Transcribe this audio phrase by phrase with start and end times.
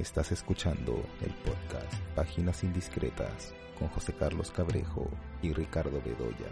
[0.00, 5.10] Estás escuchando el podcast Páginas Indiscretas con José Carlos Cabrejo
[5.42, 6.48] y Ricardo Bedoya.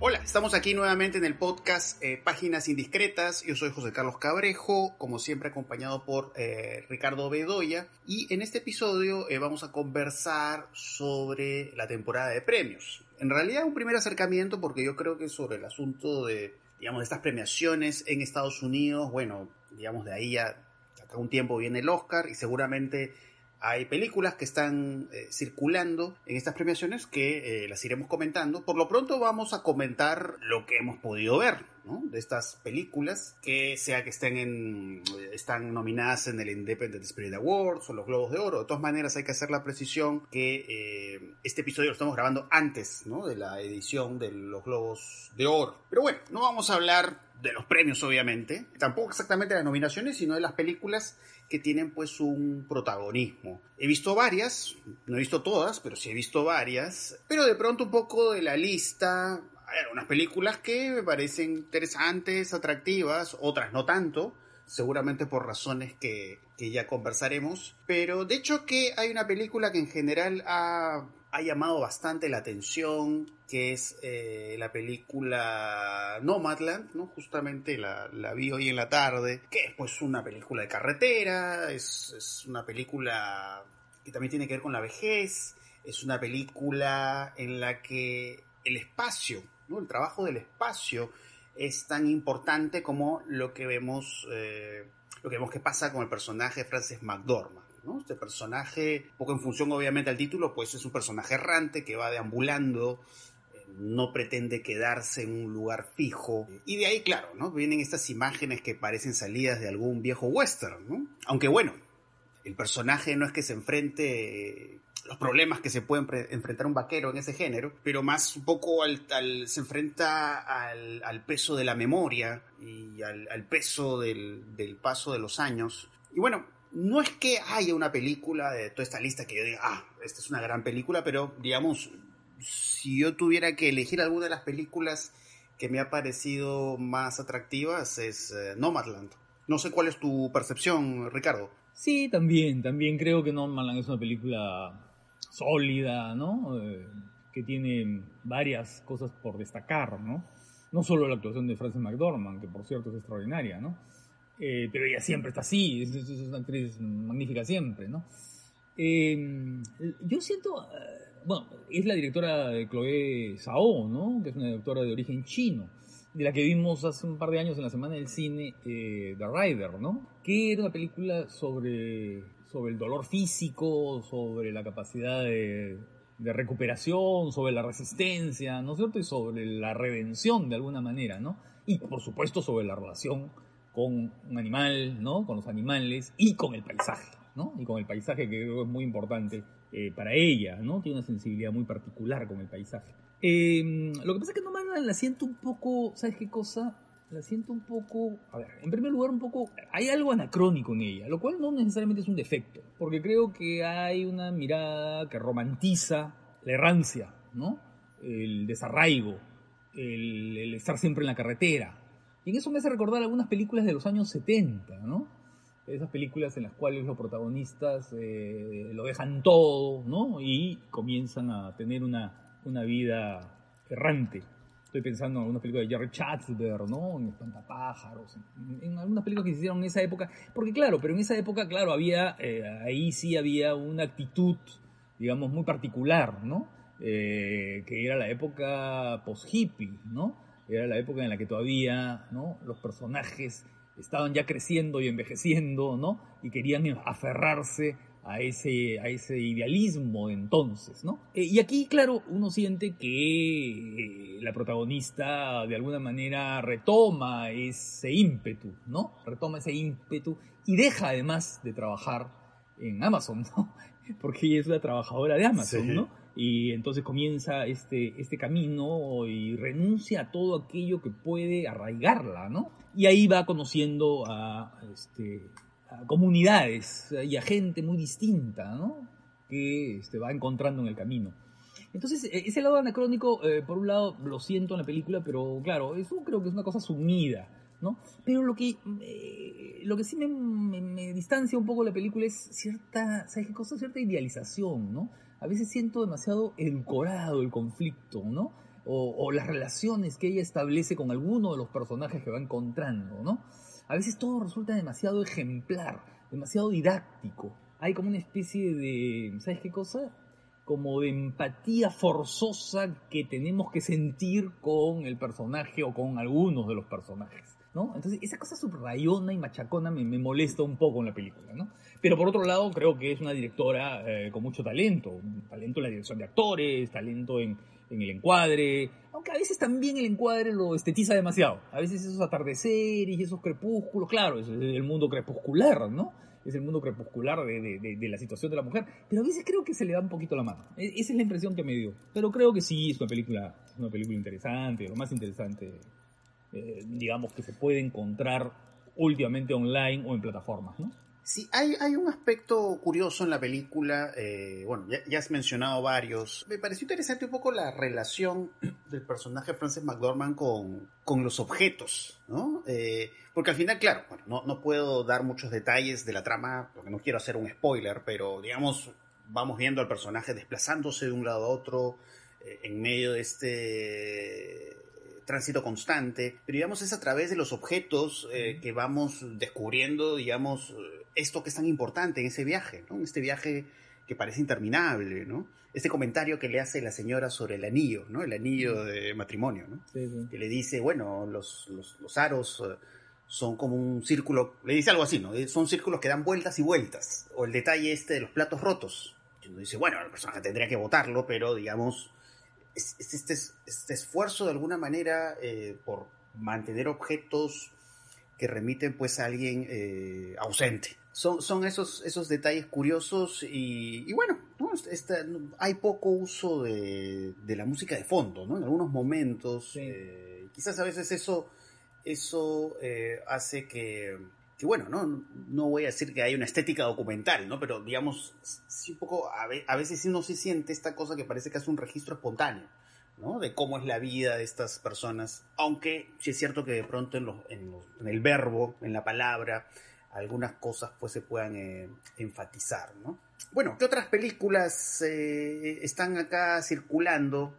[0.00, 3.42] Hola, estamos aquí nuevamente en el podcast eh, Páginas Indiscretas.
[3.42, 7.88] Yo soy José Carlos Cabrejo, como siempre acompañado por eh, Ricardo Bedoya.
[8.06, 13.02] Y en este episodio eh, vamos a conversar sobre la temporada de premios.
[13.18, 17.20] En realidad un primer acercamiento porque yo creo que sobre el asunto de, digamos, estas
[17.20, 20.65] premiaciones en Estados Unidos, bueno, digamos de ahí ya
[21.06, 23.14] acá un tiempo viene el Oscar y seguramente
[23.60, 28.64] hay películas que están eh, circulando en estas premiaciones que eh, las iremos comentando.
[28.64, 33.76] Por lo pronto vamos a comentar lo que hemos podido ver de estas películas, que
[33.76, 38.38] sea que estén en, están nominadas en el Independent Spirit Awards o los Globos de
[38.38, 38.60] Oro.
[38.60, 42.48] De todas maneras hay que hacer la precisión que eh, este episodio lo estamos grabando
[42.50, 43.26] antes ¿no?
[43.26, 45.76] de la edición de los Globos de Oro.
[45.88, 50.16] Pero bueno, no vamos a hablar de los premios obviamente, tampoco exactamente de las nominaciones,
[50.16, 51.18] sino de las películas
[51.48, 53.62] que tienen pues un protagonismo.
[53.78, 54.74] He visto varias,
[55.06, 58.42] no he visto todas, pero sí he visto varias, pero de pronto un poco de
[58.42, 64.34] la lista, hay algunas películas que me parecen interesantes, atractivas, otras no tanto,
[64.66, 69.78] seguramente por razones que, que ya conversaremos, pero de hecho que hay una película que
[69.78, 77.08] en general ha ha llamado bastante la atención, que es eh, la película Nomadland, ¿no?
[77.08, 81.70] Justamente la, la, vi hoy en la tarde, que es pues una película de carretera,
[81.70, 83.62] es, es, una película
[84.02, 88.76] que también tiene que ver con la vejez, es una película en la que el
[88.78, 89.78] espacio, ¿no?
[89.78, 91.12] El trabajo del espacio
[91.58, 94.84] es tan importante como lo que vemos, eh,
[95.22, 97.66] lo que vemos que pasa con el personaje de Frances McDormand.
[98.00, 102.10] Este personaje, poco en función obviamente al título, pues es un personaje errante que va
[102.10, 103.00] deambulando,
[103.54, 106.48] eh, no pretende quedarse en un lugar fijo.
[106.64, 107.52] Y de ahí, claro, ¿no?
[107.52, 111.06] Vienen estas imágenes que parecen salidas de algún viejo western, ¿no?
[111.26, 111.74] Aunque bueno,
[112.44, 117.10] el personaje no es que se enfrente los problemas que se pueden enfrentar un vaquero
[117.10, 121.74] en ese género, pero más un poco al, al se enfrenta al, peso de la
[121.74, 125.88] memoria y al, peso del, del, paso de los años.
[126.14, 129.60] Y bueno, no es que haya una película de toda esta lista que yo diga,
[129.62, 131.90] ah, esta es una gran película, pero digamos,
[132.40, 135.12] si yo tuviera que elegir alguna de las películas
[135.58, 139.10] que me ha parecido más atractivas es eh, Nomadland.
[139.48, 141.50] No sé cuál es tu percepción, Ricardo.
[141.72, 144.85] Sí, también, también creo que Nomadland es una película
[145.30, 146.60] sólida, ¿no?
[146.60, 146.86] Eh,
[147.32, 150.24] que tiene varias cosas por destacar, ¿no?
[150.72, 153.78] No solo la actuación de Frances McDormand, que por cierto es extraordinaria, ¿no?
[154.38, 158.04] Eh, pero ella siempre está así, es, una actriz magnífica siempre, ¿no?
[158.76, 159.62] Eh,
[160.02, 164.22] yo siento, eh, bueno, es la directora de Chloé Zhao, ¿no?
[164.22, 165.68] Que es una directora de origen chino,
[166.12, 169.14] de la que vimos hace un par de años en la Semana del Cine eh,
[169.18, 170.06] The Rider, ¿no?
[170.22, 172.22] Que era una película sobre,
[172.56, 175.78] sobre el dolor físico, sobre la capacidad de,
[176.18, 178.98] recuperación, sobre la resistencia, ¿no es cierto?
[178.98, 181.36] Y sobre la redención de alguna manera, ¿no?
[181.66, 183.30] Y por supuesto sobre la relación
[183.74, 185.26] con un animal, ¿no?
[185.26, 187.52] Con los animales y con el paisaje, ¿no?
[187.58, 190.80] Y con el paisaje que creo es muy importante eh, para ella, ¿no?
[190.80, 192.94] Tiene una sensibilidad muy particular con el paisaje.
[193.20, 194.50] Eh, lo que pasa es que no
[194.80, 196.74] la siento un poco, ¿sabes qué cosa?
[197.10, 200.82] La siento un poco, a ver, en primer lugar un poco, hay algo anacrónico en
[200.82, 205.20] ella, lo cual no necesariamente es un defecto, porque creo que hay una mirada que
[205.20, 207.60] romantiza la errancia, ¿no?
[208.02, 209.20] El desarraigo,
[209.76, 211.78] el, estar siempre en la carretera,
[212.24, 215.06] y en eso me hace recordar algunas películas de los años 70, ¿no?
[215.68, 220.20] Esas películas en las cuales los protagonistas eh, lo dejan todo, ¿no?
[220.20, 223.32] Y comienzan a tener una, una vida
[223.70, 224.22] errante.
[224.66, 226.98] Estoy pensando en algunas películas de Jerry Chatsberg, ¿no?
[226.98, 230.10] En Espantapájaros, en, en, algunas películas que se hicieron en esa época.
[230.34, 234.36] Porque claro, pero en esa época, claro, había, eh, ahí sí había una actitud,
[234.98, 236.48] digamos, muy particular, ¿no?
[236.80, 240.14] Eh, que era la época post-hippie, ¿no?
[240.48, 242.38] Era la época en la que todavía ¿no?
[242.44, 243.46] los personajes
[243.78, 246.00] estaban ya creciendo y envejeciendo, ¿no?
[246.22, 250.98] Y querían aferrarse a ese, a ese idealismo de entonces, ¿no?
[251.14, 257.92] Eh, y aquí, claro, uno siente que eh, la protagonista de alguna manera retoma ese
[257.92, 258.92] ímpetu, ¿no?
[259.04, 260.16] Retoma ese ímpetu
[260.46, 262.12] y deja además de trabajar
[262.60, 263.52] en Amazon, ¿no?
[264.00, 265.68] Porque ella es una trabajadora de Amazon, sí.
[265.68, 266.06] ¿no?
[266.16, 272.50] y entonces comienza este, este camino y renuncia a todo aquello que puede arraigarla, ¿no?
[272.74, 275.22] Y ahí va conociendo a, este,
[275.86, 278.88] comunidades y a gente muy distinta, ¿no?
[279.28, 281.12] Que este, va encontrando en el camino.
[281.72, 285.40] Entonces, e, ese lado anacrónico, eh, por un lado, lo siento en la película, pero
[285.42, 287.28] claro, eso creo que es una cosa sumida.
[287.60, 287.78] ¿no?
[288.04, 292.06] Pero lo que, eh, lo que sí me, me, distancia un poco de la película
[292.06, 293.56] es cierta, ¿sabes qué cosa?
[293.56, 294.90] Cierta idealización, ¿no?
[295.20, 298.32] A veces siento demasiado edulcorado el conflicto, ¿no?
[298.66, 303.02] O, o, las relaciones que ella establece con alguno de los personajes que va encontrando,
[303.02, 303.20] ¿no?
[303.68, 307.36] A veces todo resulta demasiado ejemplar, demasiado didáctico.
[307.58, 309.90] Hay como una especie de, ¿sabes qué cosa?
[310.44, 316.54] Como de empatía forzosa que tenemos que sentir con el personaje o con algunos de
[316.54, 317.36] los personajes.
[317.54, 317.72] ¿no?
[317.74, 321.48] Entonces, esa cosa subrayona y machacona me, me, molesta un poco en la película, ¿no?
[321.80, 325.00] Pero por otro lado, creo que es una directora eh, con mucho talento.
[325.30, 327.38] Talento en la dirección de actores, talento en,
[327.70, 328.70] en, el encuadre.
[328.92, 331.40] Aunque a veces también el encuadre lo estetiza demasiado.
[331.52, 335.92] A veces esos atardeceres y esos crepúsculos, claro, es el mundo crepuscular, ¿no?
[336.24, 338.64] Es el mundo crepuscular de, de, de, la situación de la mujer.
[338.88, 340.44] Pero a veces creo que se le da un poquito la mano.
[340.56, 341.74] E, esa es la impresión que me dio.
[341.94, 345.60] Pero creo que sí, es una película, es una película interesante, lo más interesante
[346.32, 348.32] eh, digamos, que se puede encontrar
[348.76, 350.70] últimamente online o en plataformas, ¿no?
[351.06, 356.26] Sí, hay, hay un aspecto curioso en la película, eh, bueno, ya, has mencionado varios.
[356.28, 358.32] Me pareció interesante un poco la relación
[358.66, 362.42] del personaje Frances McDormand con, con los objetos, ¿no?
[362.48, 366.70] Eh, porque al final, claro, no, no puedo dar muchos detalles de la trama, porque
[366.70, 368.72] no quiero hacer un spoiler, pero digamos,
[369.06, 371.78] vamos viendo al personaje desplazándose de un lado a otro
[372.42, 374.56] en medio de este
[375.06, 380.54] tránsito constante, pero digamos es a través de los objetos eh, que vamos descubriendo, digamos,
[380.94, 382.76] esto que es tan importante en ese viaje, ¿no?
[382.76, 383.44] En este viaje
[383.86, 385.28] que parece interminable, ¿no?
[385.54, 388.02] Este comentario que le hace la señora sobre el anillo, ¿no?
[388.02, 389.60] El anillo de matrimonio, ¿no?
[389.72, 392.56] Que le dice, bueno, los, los, aros eh,
[393.06, 395.14] son como un círculo, le dice algo así, ¿no?
[395.14, 397.08] Eh, son círculos que dan vueltas y vueltas.
[397.14, 398.96] O el detalle este de los platos rotos.
[399.22, 401.90] Y uno dice, bueno, el personaje tendría que votarlo, pero digamos,
[402.56, 403.14] este,
[403.46, 407.52] este, esfuerzo de alguna manera eh, por mantener objetos
[408.18, 410.76] que remiten pues a alguien eh, ausente.
[410.92, 414.18] Son, son esos, esos detalles curiosos y, bueno,
[415.36, 418.38] hay poco uso de, la música de fondo, ¿no?
[418.38, 421.28] En algunos momentos, eh, quizás a veces eso,
[421.84, 422.56] eso
[423.06, 423.98] hace que,
[424.36, 425.04] que bueno, ¿no?
[425.28, 427.40] no voy a decir que hay una estética documental, ¿no?
[427.40, 431.30] Pero digamos, sí un poco, a, veces sí no se siente esta cosa que parece
[431.30, 432.46] que es un registro espontáneo,
[432.98, 433.18] ¿no?
[433.18, 435.24] De cómo es la vida de estas personas.
[435.38, 439.48] Aunque sí es cierto que de pronto en, en, el verbo, en la palabra,
[439.92, 442.98] algunas cosas pues se puedan eh, enfatizar, ¿no?
[443.32, 447.34] Bueno, ¿qué otras películas eh, están acá circulando?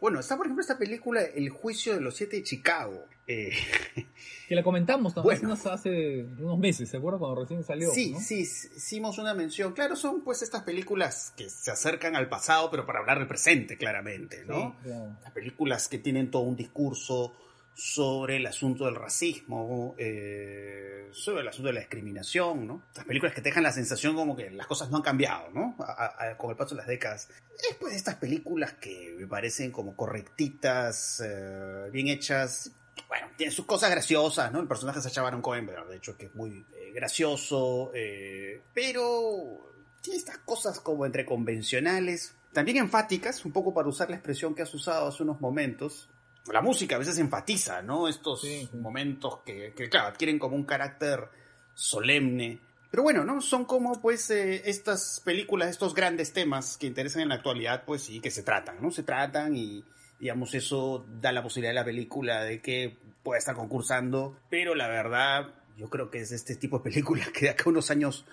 [0.00, 3.04] Bueno, está por ejemplo esta película El juicio de los siete de Chicago.
[3.26, 3.50] Eh,
[4.48, 7.90] que la comentamos también hace unos meses, ¿se acuerda cuando recién salió?
[7.90, 9.74] Sí, sí, hicimos una mención.
[9.74, 13.76] Claro, son pues estas películas que se acercan al pasado, pero para hablar del presente,
[13.76, 14.76] claramente, ¿no?
[14.84, 17.34] Las películas que tienen todo un discurso
[17.78, 22.82] sobre el asunto del racismo, eh, sobre el asunto de la discriminación, ¿no?
[22.96, 25.76] Las películas que te dejan la sensación como que las cosas no han cambiado, ¿no?
[26.38, 27.28] con el paso de las décadas.
[27.68, 32.72] Después estas películas que me parecen como correctitas, eh, bien hechas,
[33.06, 34.58] bueno, tienen sus cosas graciosas, ¿no?
[34.58, 37.92] El personaje se Baron Cohen, de hecho, que es muy eh, gracioso,
[38.74, 39.70] pero
[40.00, 44.62] tiene estas cosas como entre convencionales, también enfáticas, un poco para usar la expresión que
[44.62, 46.08] has usado hace unos momentos,
[46.52, 48.08] la música a veces enfatiza, ¿no?
[48.08, 51.28] Estos momentos que, claro, adquieren como un carácter
[51.74, 52.58] solemne.
[52.90, 53.40] Pero bueno, ¿no?
[53.40, 58.02] Son como, pues, eh, estas películas, estos grandes temas que interesan en la actualidad, pues
[58.02, 58.90] sí, que se tratan, ¿no?
[58.90, 59.84] Se tratan y,
[60.18, 64.38] digamos, eso da la posibilidad a la película de que pueda estar concursando.
[64.48, 67.70] Pero la verdad, yo creo que es este tipo de películas que de acá a
[67.70, 68.24] unos años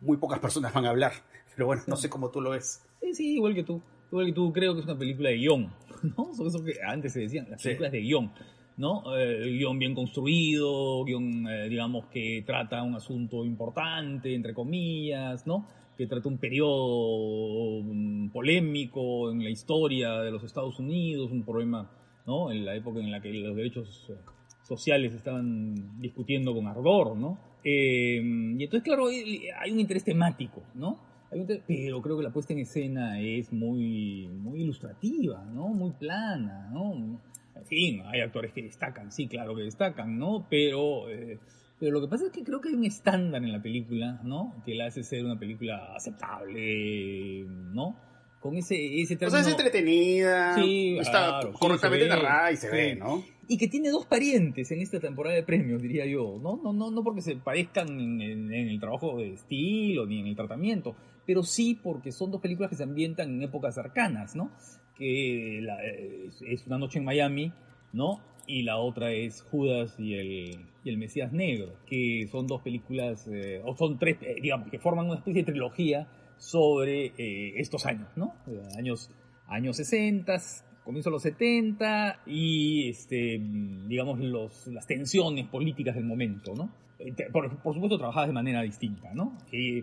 [0.00, 1.12] muy pocas personas van a hablar.
[1.54, 2.82] Pero bueno, no sé cómo tú lo ves.
[3.00, 3.80] Sí, sí, igual que tú.
[4.10, 5.70] Igual que tú, creo que es una película de guion.
[6.16, 6.34] ¿no?
[6.34, 8.32] Son eso que antes se decían, las películas de guion,
[8.76, 9.16] ¿no?
[9.16, 15.66] Eh, guion bien construido, guion, eh, digamos, que trata un asunto importante, entre comillas, ¿no?
[15.96, 21.90] Que trata un periodo mm, polémico en la historia de los Estados Unidos, un problema,
[22.26, 22.50] ¿no?
[22.50, 24.14] En la época en la que los derechos eh,
[24.62, 27.50] sociales estaban discutiendo con ardor, ¿no?
[27.62, 31.09] y entonces, claro, hay un interés temático, ¿no?
[31.30, 35.68] Pero creo que la puesta en escena es muy, muy ilustrativa, ¿no?
[35.68, 37.20] Muy plana, ¿no?
[37.54, 40.46] En fin, hay actores que destacan, sí, claro que destacan, ¿no?
[40.50, 41.38] Pero, eh,
[41.78, 44.60] pero lo que pasa es que creo que hay un estándar en la película, ¿no?
[44.64, 47.96] Que la hace ser una película aceptable, ¿no?
[48.40, 49.38] Con ese, ese término...
[49.38, 53.22] O sea, es entretenida, sí, está correctamente narrada y se ve, ¿no?
[53.50, 56.60] y que tiene dos parientes en esta temporada de premios, diría yo, ¿no?
[56.62, 60.94] No, no, no porque se parezcan en, el trabajo de estilo ni en el tratamiento,
[61.30, 64.50] pero sí porque son dos películas que se ambientan en épocas cercanas, ¿no?
[64.96, 67.52] Que es, Una noche en Miami,
[67.92, 68.20] ¿no?
[68.48, 73.28] y la otra es Judas y el, y el Mesías Negro, que son dos películas,
[73.28, 77.86] eh, o son tres, eh, digamos, que forman una especie de trilogía sobre eh, estos
[77.86, 78.34] años, ¿no?
[78.76, 79.08] Años,
[79.46, 80.36] años 60,
[80.82, 83.40] comienzo de los 70 y, este,
[83.86, 84.18] digamos,
[84.66, 86.74] las tensiones políticas del momento, ¿no?
[87.00, 89.38] Eh, Por, supuesto, trabajadas de manera distinta, ¿no?
[89.50, 89.82] Eh,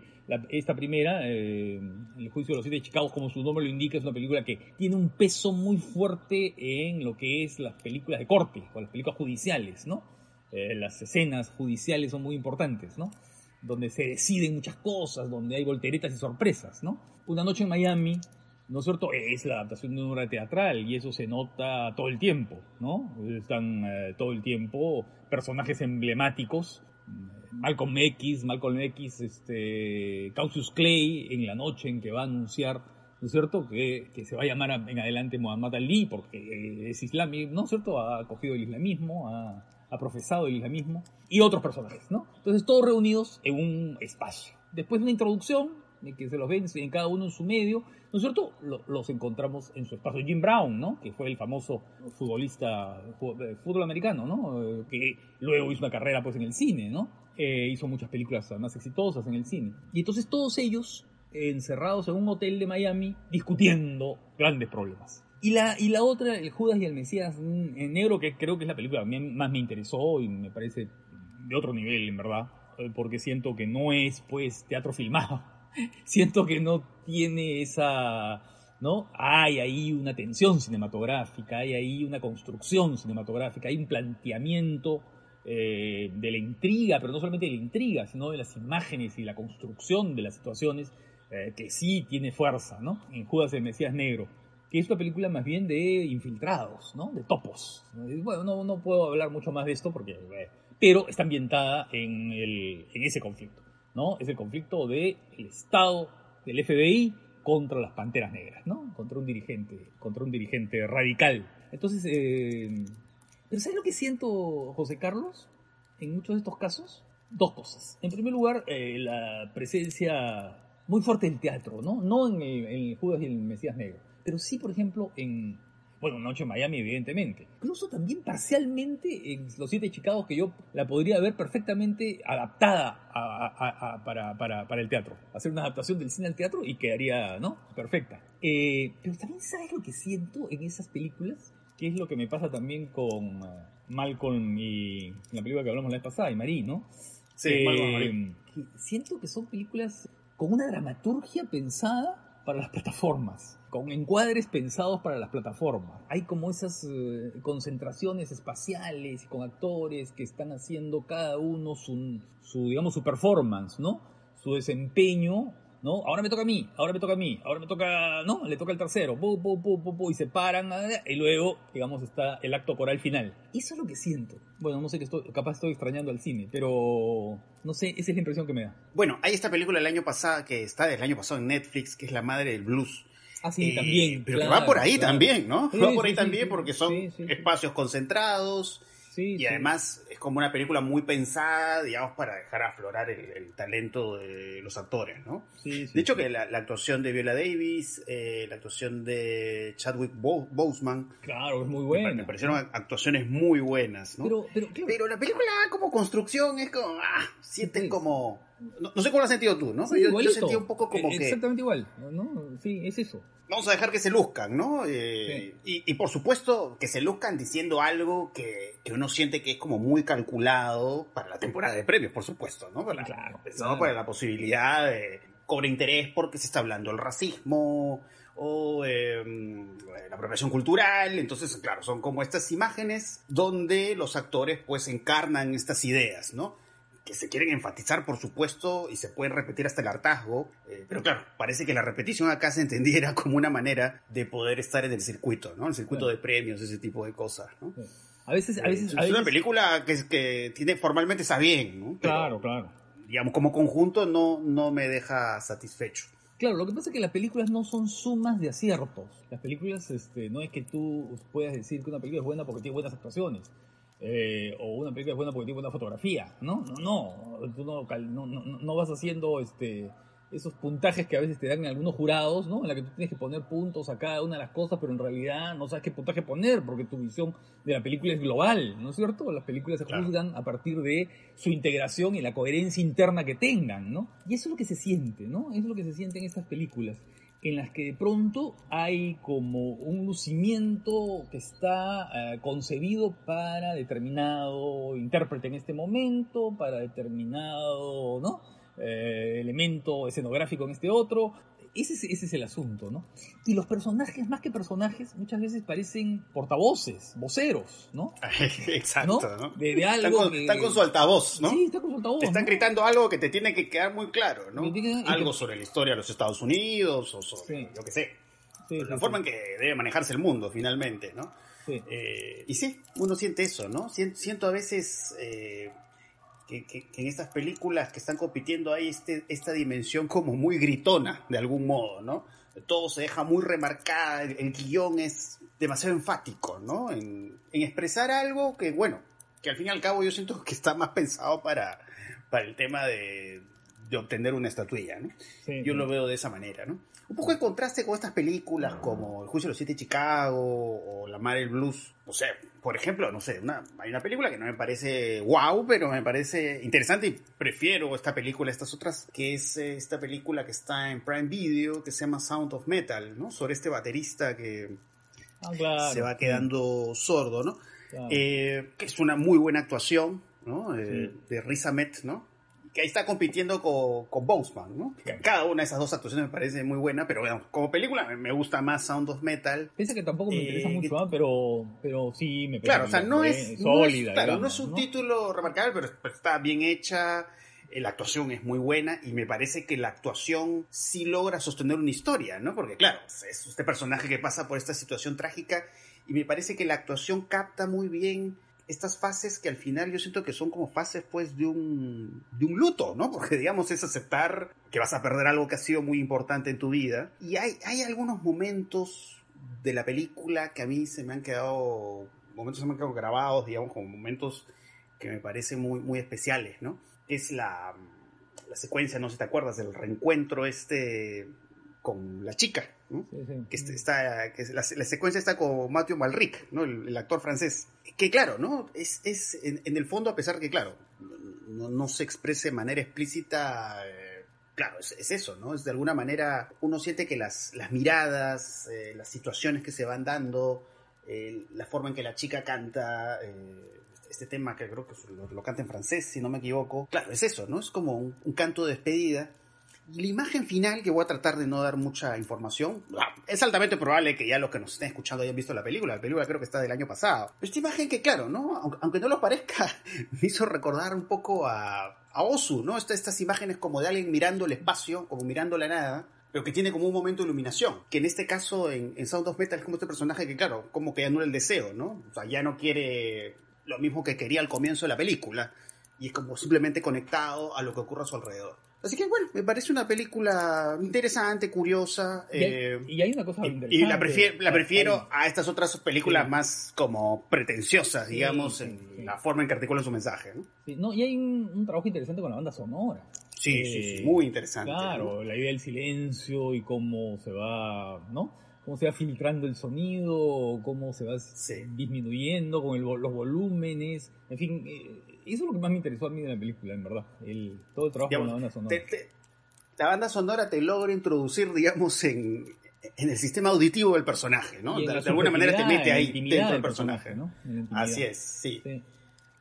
[0.49, 1.79] esta primera, eh,
[2.17, 4.43] El juicio de los siete de Chicago, como su nombre lo indica, es una película
[4.43, 8.81] que tiene un peso muy fuerte en lo que es las películas de corte o
[8.81, 10.03] las películas judiciales, ¿no?
[10.51, 13.11] Eh, las escenas judiciales son muy importantes, ¿no?
[13.61, 16.99] Donde se deciden muchas cosas, donde hay volteretas y sorpresas, ¿no?
[17.25, 18.17] Una noche en Miami,
[18.69, 19.09] ¿no es cierto?
[19.11, 23.13] Es la adaptación de una obra teatral y eso se nota todo el tiempo, ¿no?
[23.37, 26.81] Están eh, todo el tiempo personajes emblemáticos,
[27.51, 32.81] Malcolm X, Malcolm X, este, Cassius Clay, en la noche en que va a anunciar,
[33.21, 37.01] ¿no es cierto?, que, que se va a llamar en adelante Muhammad Ali porque es
[37.01, 41.61] islámico, ¿no es cierto?, ha acogido el islamismo, ha, ha profesado el islamismo, y otros
[41.61, 42.27] personajes, ¿no?
[42.37, 44.53] Entonces, todos reunidos en un espacio.
[44.71, 45.69] Después de una introducción,
[46.17, 49.09] que se los ven en cada uno en su medio, ¿no es cierto?, Lo- los
[49.09, 50.25] encontramos en su espacio.
[50.25, 51.81] Jim Brown, ¿no?, que fue el famoso
[52.17, 56.53] futbolista, fu- de fútbol americano, ¿no?, Eh, que luego hizo una carrera, pues, en el
[56.53, 57.09] cine, ¿no?
[57.37, 59.73] Eh, hizo muchas películas más exitosas en el cine.
[59.93, 65.23] Y entonces todos ellos encerrados en un hotel de Miami discutiendo grandes problemas.
[65.41, 68.63] Y la, y la otra, el Judas y el Mesías en negro, que creo que
[68.63, 70.87] es la película que más me interesó y me parece
[71.47, 72.49] de otro nivel, en verdad,
[72.79, 75.43] eh, porque siento que no es, pues, teatro filmado.
[76.03, 78.43] Siento que no tiene esa...
[78.79, 79.09] ¿No?
[79.13, 85.01] Hay ahí una tensión cinematográfica, hay ahí una construcción cinematográfica, hay un planteamiento
[85.49, 89.23] eh, de la intriga, pero no solamente de la intriga, sino de las imágenes y
[89.23, 90.91] la construcción de las situaciones,
[91.31, 93.01] eh, que sí tiene fuerza, ¿no?
[93.11, 94.27] En Judas el Mesías Negro,
[94.69, 97.11] que es una película más bien de infiltrados, ¿no?
[97.13, 97.83] De topos.
[97.95, 100.11] Bueno, no, puedo hablar mucho más de esto porque...
[100.11, 103.63] eh, pero está ambientada en ese conflicto,
[104.19, 106.09] Es el conflicto del Estado,
[106.45, 107.13] del FBI,
[107.43, 108.93] contra las Panteras Negras, ¿no?
[108.95, 111.47] Contra un dirigente, contra un dirigente radical.
[111.71, 112.85] Entonces, eh,
[113.49, 115.49] pero ¿sabes lo que siento, José Carlos?
[115.99, 117.97] En muchos de estos casos, dos cosas.
[118.01, 122.01] En primer lugar, eh, la presencia muy fuerte del teatro, ¿no?
[122.01, 125.57] No en el, en el Judas y el Mesías Negro, pero sí, por ejemplo, en,
[125.99, 127.47] bueno, Noche en Miami, evidentemente.
[127.55, 133.47] Incluso también parcialmente en Los Siete Chicago, que yo la podría ver perfectamente adaptada a-
[133.47, 135.15] a- a- para, para- para el teatro.
[135.33, 137.57] Hacer una adaptación del cine al teatro y quedaría, ¿no?
[137.75, 138.19] Perfecta.
[138.41, 141.53] Eh, pero también, ¿sabes lo que siento en esas películas?
[141.77, 145.91] Que es lo que me pasa también con eh, Malcolm y la película que hablamos
[145.91, 146.83] la vez pasada, y Marie, ¿no?
[147.35, 148.35] Sí, Eh, Malcolm y Marie.
[148.53, 155.01] que siento que son películas con una dramaturgia pensada para las plataformas, con encuadres pensados
[155.01, 156.01] para las plataformas.
[156.07, 162.69] Hay como esas eh, concentraciones espaciales con actores que están haciendo cada uno su, su,
[162.69, 163.99] digamos, su performance, ¿no?
[164.41, 166.03] Su desempeño, ¿no?
[166.05, 168.45] Ahora me toca a mí, ahora me toca a mí, ahora me toca, ¿no?
[168.45, 170.69] Le toca al tercero, pu, pu, y se paran,
[171.05, 173.33] y luego, digamos, está el acto coral final.
[173.53, 174.35] Eso es lo que siento.
[174.59, 178.15] Bueno, no sé que estoy, capaz estoy extrañando al cine, pero no sé, esa es
[178.15, 178.75] la impresión que me da.
[178.93, 182.05] Bueno, hay esta película del año pasado, que está del año pasado en Netflix, que
[182.07, 183.05] es La Madre del Blues.
[183.43, 184.23] Ah, sí, Eh, también.
[184.25, 185.11] Pero que va por ahí claro.
[185.13, 185.69] también, ¿no?
[185.71, 186.93] Sí, va por ahí sí, también porque son
[187.29, 188.81] espacios concentrados
[189.17, 189.47] Sí, y sí.
[189.47, 194.61] además es como una película muy pensada, digamos, para dejar aflorar el, el talento de
[194.61, 195.43] los actores, ¿no?
[195.63, 200.11] Sí, De hecho, que la, la actuación de Viola Davis, eh, la actuación de Chadwick
[200.13, 202.13] Bo- Boseman, Claro, es muy buena.
[202.13, 204.25] me parecieron actuaciones muy buenas, ¿no?
[204.25, 208.45] Pero, pero, claro, Pero la película como construcción es como, ah, sienten como...
[208.79, 209.85] No, no sé cómo lo has sentido tú, ¿no?
[209.87, 212.57] sí, yo, yo sentí un poco como Eh, que Exactamente igual, ¿no?
[212.61, 213.21] Sí, es eso.
[213.49, 214.83] vamos a dejar que se luzcan, ¿no?
[214.87, 219.51] Eh, y, y por supuesto que se luzcan diciendo algo que, que uno siente que
[219.51, 222.85] es como muy calculado para la temporada de premios, por supuesto, ¿no?
[222.85, 223.79] Para, Claro, pensado claro.
[223.79, 228.01] para la posibilidad de cobrar interés porque se está hablando del racismo
[228.35, 229.23] o eh,
[230.09, 235.83] la apropiación cultural, entonces claro, son como estas imágenes donde los actores pues encarnan estas
[235.85, 236.55] ideas, ¿no?
[237.07, 241.01] Que se quieren enfatizar, por supuesto, y se pueden repetir hasta el hartazgo, eh, pero
[241.01, 244.91] claro, parece que la repetición acá se entendiera como una manera de poder estar en
[244.91, 245.67] el circuito, ¿no?
[245.67, 247.73] El circuito de premios, ese tipo de cosas, ¿no?
[248.25, 251.37] A veces, a Eh, veces, es a veces- una película que, que tiene formalmente está
[251.37, 251.97] bien, ¿no?
[252.01, 252.69] Pero, Claro, claro.
[253.07, 256.05] digamos, como conjunto no, no me deja satisfecho.
[256.37, 259.05] Claro, lo que pasa es que las películas no son sumas de aciertos.
[259.31, 262.61] Las películas, este, no es que tú puedas decir que una película es buena porque
[262.61, 263.49] tiene buenas actuaciones.
[263.99, 266.35] Eh, o una película es buena porque tiene buena fotografía.
[266.41, 267.53] No, no, no.
[267.55, 269.89] Tú no, no, no, vas haciendo este,
[270.31, 272.61] esos puntajes que a veces te dan en algunos jurados, ¿no?
[272.61, 274.93] En la que tú tienes que poner puntos a cada una de las cosas, pero
[274.93, 277.33] en realidad no sabes qué puntaje poner, porque tu visión
[277.65, 279.31] de la película es global, ¿no es cierto?
[279.31, 283.91] Las películas se juzgan a partir de su integración y la coherencia interna que tengan,
[283.91, 284.09] ¿no?
[284.27, 285.49] Y eso es lo que se siente, ¿no?
[285.51, 287.01] Eso es lo que se siente en estas películas
[287.41, 294.97] en las que de pronto hay como un lucimiento que está eh, concebido para determinado
[294.97, 298.41] intérprete en este momento, para determinado ¿no?
[298.77, 301.33] Eh, elemento escenográfico en este otro.
[301.77, 303.05] Ese es, ese es el asunto, ¿no?
[303.45, 308.15] Y los personajes, más que personajes, muchas veces parecen portavoces, voceros, ¿no?
[308.67, 309.51] Exacto, ¿no?
[309.51, 311.51] De, algo están, con, están, con, su altavoz, ¿no?
[311.51, 312.19] Sí, están con su altavoz.
[312.19, 312.47] Te están ¿no?
[312.47, 314.73] gritando algo que te tiene que quedar muy claro, ¿no?
[315.05, 317.69] Algo sobre la historia de los Estados Unidos o sobre, sí.
[317.75, 318.09] yo qué sé,
[318.67, 321.31] sí, la sí, forma en que debe manejarse el mundo, finalmente, ¿no?
[321.67, 323.87] Eh, y sí, uno siente eso, ¿no?
[323.89, 325.15] Siento a veces...
[325.19, 325.71] Eh,
[326.47, 330.57] que, que, que, en estas películas que están compitiendo hay este, esta dimensión como muy
[330.57, 332.25] gritona, de algún modo, ¿no?
[332.65, 336.91] Todo se deja muy remarcada, el, el guion es demasiado enfático, ¿no?
[336.91, 339.01] En, en, expresar algo que, bueno,
[339.41, 341.79] que al fin y al cabo yo siento que está más pensado para,
[342.29, 343.41] para el tema de,
[343.89, 345.09] de obtener una estatuilla, ¿no?
[345.45, 345.77] Sí, yo sí.
[345.77, 346.79] lo veo de esa manera, ¿no?
[347.09, 350.41] Un poco de contraste con estas películas como El Juicio de los Siete de Chicago
[350.41, 351.93] o La Madre del Blues.
[352.05, 352.27] O sea,
[352.61, 356.01] por ejemplo, no sé, una, hay una película que no me parece wow, pero me
[356.01, 360.91] parece interesante y prefiero esta película a estas otras, que es esta película que está
[360.91, 363.31] en Prime Video, que se llama Sound of Metal, ¿no?
[363.31, 364.75] Sobre este baterista que
[365.43, 365.93] ah, claro.
[365.93, 367.57] se va quedando sordo, ¿no?
[367.89, 368.07] Claro.
[368.11, 370.77] Eh, que es una muy buena actuación, ¿no?
[370.77, 371.19] Eh, sí.
[371.29, 372.25] De Riz Ahmed, ¿no?
[372.77, 374.95] Que ahí está compitiendo con, con Boseman, ¿no?
[375.23, 378.31] Cada una de esas dos actuaciones me parece muy buena, pero bueno, como película me
[378.31, 379.71] gusta más Sound of Metal.
[379.75, 381.07] Piensa que tampoco me interesa eh, mucho, ¿eh?
[381.09, 383.63] pero, pero sí me parece Claro, o sea, no es, sólida.
[383.63, 384.75] No es, claro, digamos, no es un ¿no?
[384.75, 387.25] título remarcable, pero, pero está bien hecha
[387.71, 391.77] eh, la actuación es muy buena y me parece que la actuación sí logra sostener
[391.77, 392.53] una historia, ¿no?
[392.53, 395.65] Porque claro, es este personaje que pasa por esta situación trágica
[396.07, 399.99] y me parece que la actuación capta muy bien estas fases que al final yo
[399.99, 403.11] siento que son como fases pues de un, de un luto, ¿no?
[403.11, 406.59] Porque digamos es aceptar que vas a perder algo que ha sido muy importante en
[406.59, 407.11] tu vida.
[407.21, 409.23] Y hay, hay algunos momentos
[409.63, 412.93] de la película que a mí se me han quedado, momentos se me han quedado
[412.93, 414.45] grabados, digamos, como momentos
[414.99, 416.79] que me parecen muy, muy especiales, ¿no?
[417.07, 417.73] Es la,
[418.49, 421.27] la secuencia, no sé si te acuerdas, del reencuentro este
[421.81, 423.05] con la chica, ¿no?
[423.09, 423.45] Sí, sí.
[423.49, 426.63] Que está, que la, la, secuencia está con Matthew Malric, ¿no?
[426.63, 427.67] El, el, actor francés.
[427.97, 428.69] Que claro, ¿no?
[428.73, 430.75] Es, es en, en, el fondo, a pesar que, claro,
[431.47, 435.53] no, no se exprese de manera explícita, eh, claro, es, es, eso, ¿no?
[435.53, 439.85] Es de alguna manera, uno siente que las, las miradas, eh, las situaciones que se
[439.85, 440.67] van dando,
[441.07, 443.33] eh, la forma en que la chica canta, eh,
[444.09, 447.11] este tema que creo que lo, lo, canta en francés, si no me equivoco, claro,
[447.11, 447.59] es eso, ¿no?
[447.59, 449.31] Es como un, un canto de despedida
[449.93, 452.83] la imagen final, que voy a tratar de no dar mucha información,
[453.25, 455.95] es altamente probable que ya los que nos estén escuchando hayan visto la película.
[455.95, 457.31] La película creo que está del año pasado.
[457.41, 458.77] Esta imagen que, claro, ¿no?
[458.81, 459.69] Aunque no lo parezca,
[460.11, 462.77] me hizo recordar un poco a, a Osu, ¿no?
[462.77, 466.51] Estas, estas imágenes como de alguien mirando el espacio, como mirando la nada pero que
[466.51, 467.83] tiene como un momento de iluminación.
[467.89, 470.69] Que en este caso, en, en, Sound of Metal, es como este personaje que, claro,
[470.71, 472.03] como que anula el deseo, ¿no?
[472.15, 475.53] O ya no quiere lo mismo que quería al comienzo de la película.
[475.99, 478.57] Y es como simplemente conectado a lo que ocurre a su alrededor.
[478.87, 482.25] Así que bueno, me parece una película interesante, curiosa.
[482.31, 483.75] Y hay, eh, y hay una cosa y, interesante.
[483.75, 486.31] Y la prefiero, la prefiero a estas otras películas sí.
[486.31, 489.03] más como pretenciosas, digamos, sí, en sí.
[489.03, 490.31] la forma en que articulan su mensaje.
[490.35, 490.45] ¿no?
[490.77, 490.93] ¿no?
[490.93, 493.03] y hay un, un, trabajo interesante con la banda sonora.
[493.35, 494.71] Sí, eh, sí, muy interesante.
[494.71, 495.23] Claro, ¿no?
[495.25, 498.33] la idea del silencio y cómo se va, ¿no?
[498.63, 501.17] Cómo se va filtrando el sonido, cómo se va
[501.75, 504.63] disminuyendo con el, los volúmenes, en fin.
[504.65, 507.05] Eh, eso es lo que más me interesó a mí de la película, en verdad.
[507.25, 508.69] El, todo el trabajo digamos, con la banda sonora.
[508.69, 509.09] Te, te,
[509.77, 512.45] la banda sonora te logra introducir, digamos, en,
[512.95, 514.79] en el sistema auditivo del personaje, ¿no?
[514.79, 517.15] De, de, alguna manera te mete ahí dentro del personaje.
[517.15, 517.33] ¿no?
[517.71, 518.61] Así es, sí.
[518.63, 518.83] sí.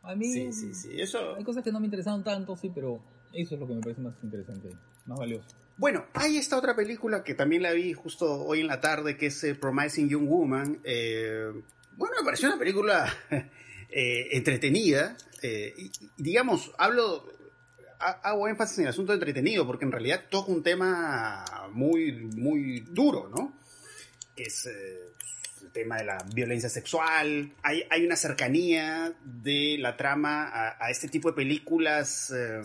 [0.03, 1.01] A mí sí, sí, sí.
[1.01, 1.35] Eso...
[1.35, 4.01] hay cosas que no me interesaron tanto, sí, pero eso es lo que me parece
[4.01, 4.70] más interesante,
[5.07, 5.49] más valioso.
[5.79, 9.27] Bueno, hay esta otra película que también la vi justo hoy en la tarde, que
[9.27, 10.81] es eh, Promising Young Woman.
[10.85, 11.51] Eh,
[11.96, 13.12] bueno, me pareció una película
[13.90, 15.16] eh, entretenida.
[15.46, 17.24] Eh, y, digamos, hablo,
[18.00, 23.28] hago énfasis en el asunto entretenido, porque en realidad toca un tema muy, muy duro,
[23.28, 23.52] ¿no?
[24.35, 25.12] Que es eh,
[25.62, 27.52] el tema de la violencia sexual.
[27.62, 32.32] Hay, hay una cercanía de la trama a, a este tipo de películas.
[32.37, 32.61] Eh,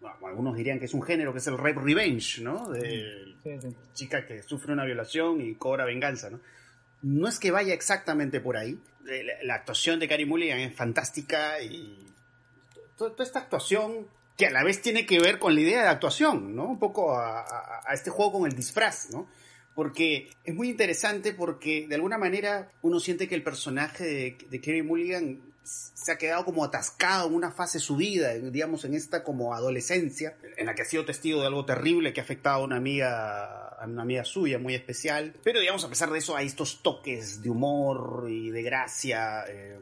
[0.00, 2.68] bueno, algunos dirían que es un género, que es el rape revenge, ¿no?
[2.70, 3.76] De sí, sí.
[3.94, 6.40] chica que sufre una violación y cobra venganza, ¿no?
[7.02, 8.78] No es que vaya exactamente por ahí,
[9.42, 12.06] la, actuación de Carey Mulligan es fantástica y
[12.96, 16.54] toda esta actuación que a la vez tiene que ver con la idea de actuación,
[16.54, 16.64] ¿no?
[16.64, 19.28] Un poco a, a este juego con el disfraz, ¿no?
[19.74, 24.60] porque es muy interesante porque de alguna manera uno siente que el personaje de, de
[24.60, 25.40] Kerry Mulligan
[25.94, 29.54] se ha quedado como atascado en una fase de su vida, digamos, en esta como
[29.54, 32.76] adolescencia, en la que ha sido testigo de algo terrible que ha afectado a una
[32.76, 35.34] amiga, a una amiga suya muy especial.
[35.44, 39.44] Pero, digamos, a pesar de eso, hay estos toques de humor y de gracia.
[39.48, 39.78] Eh,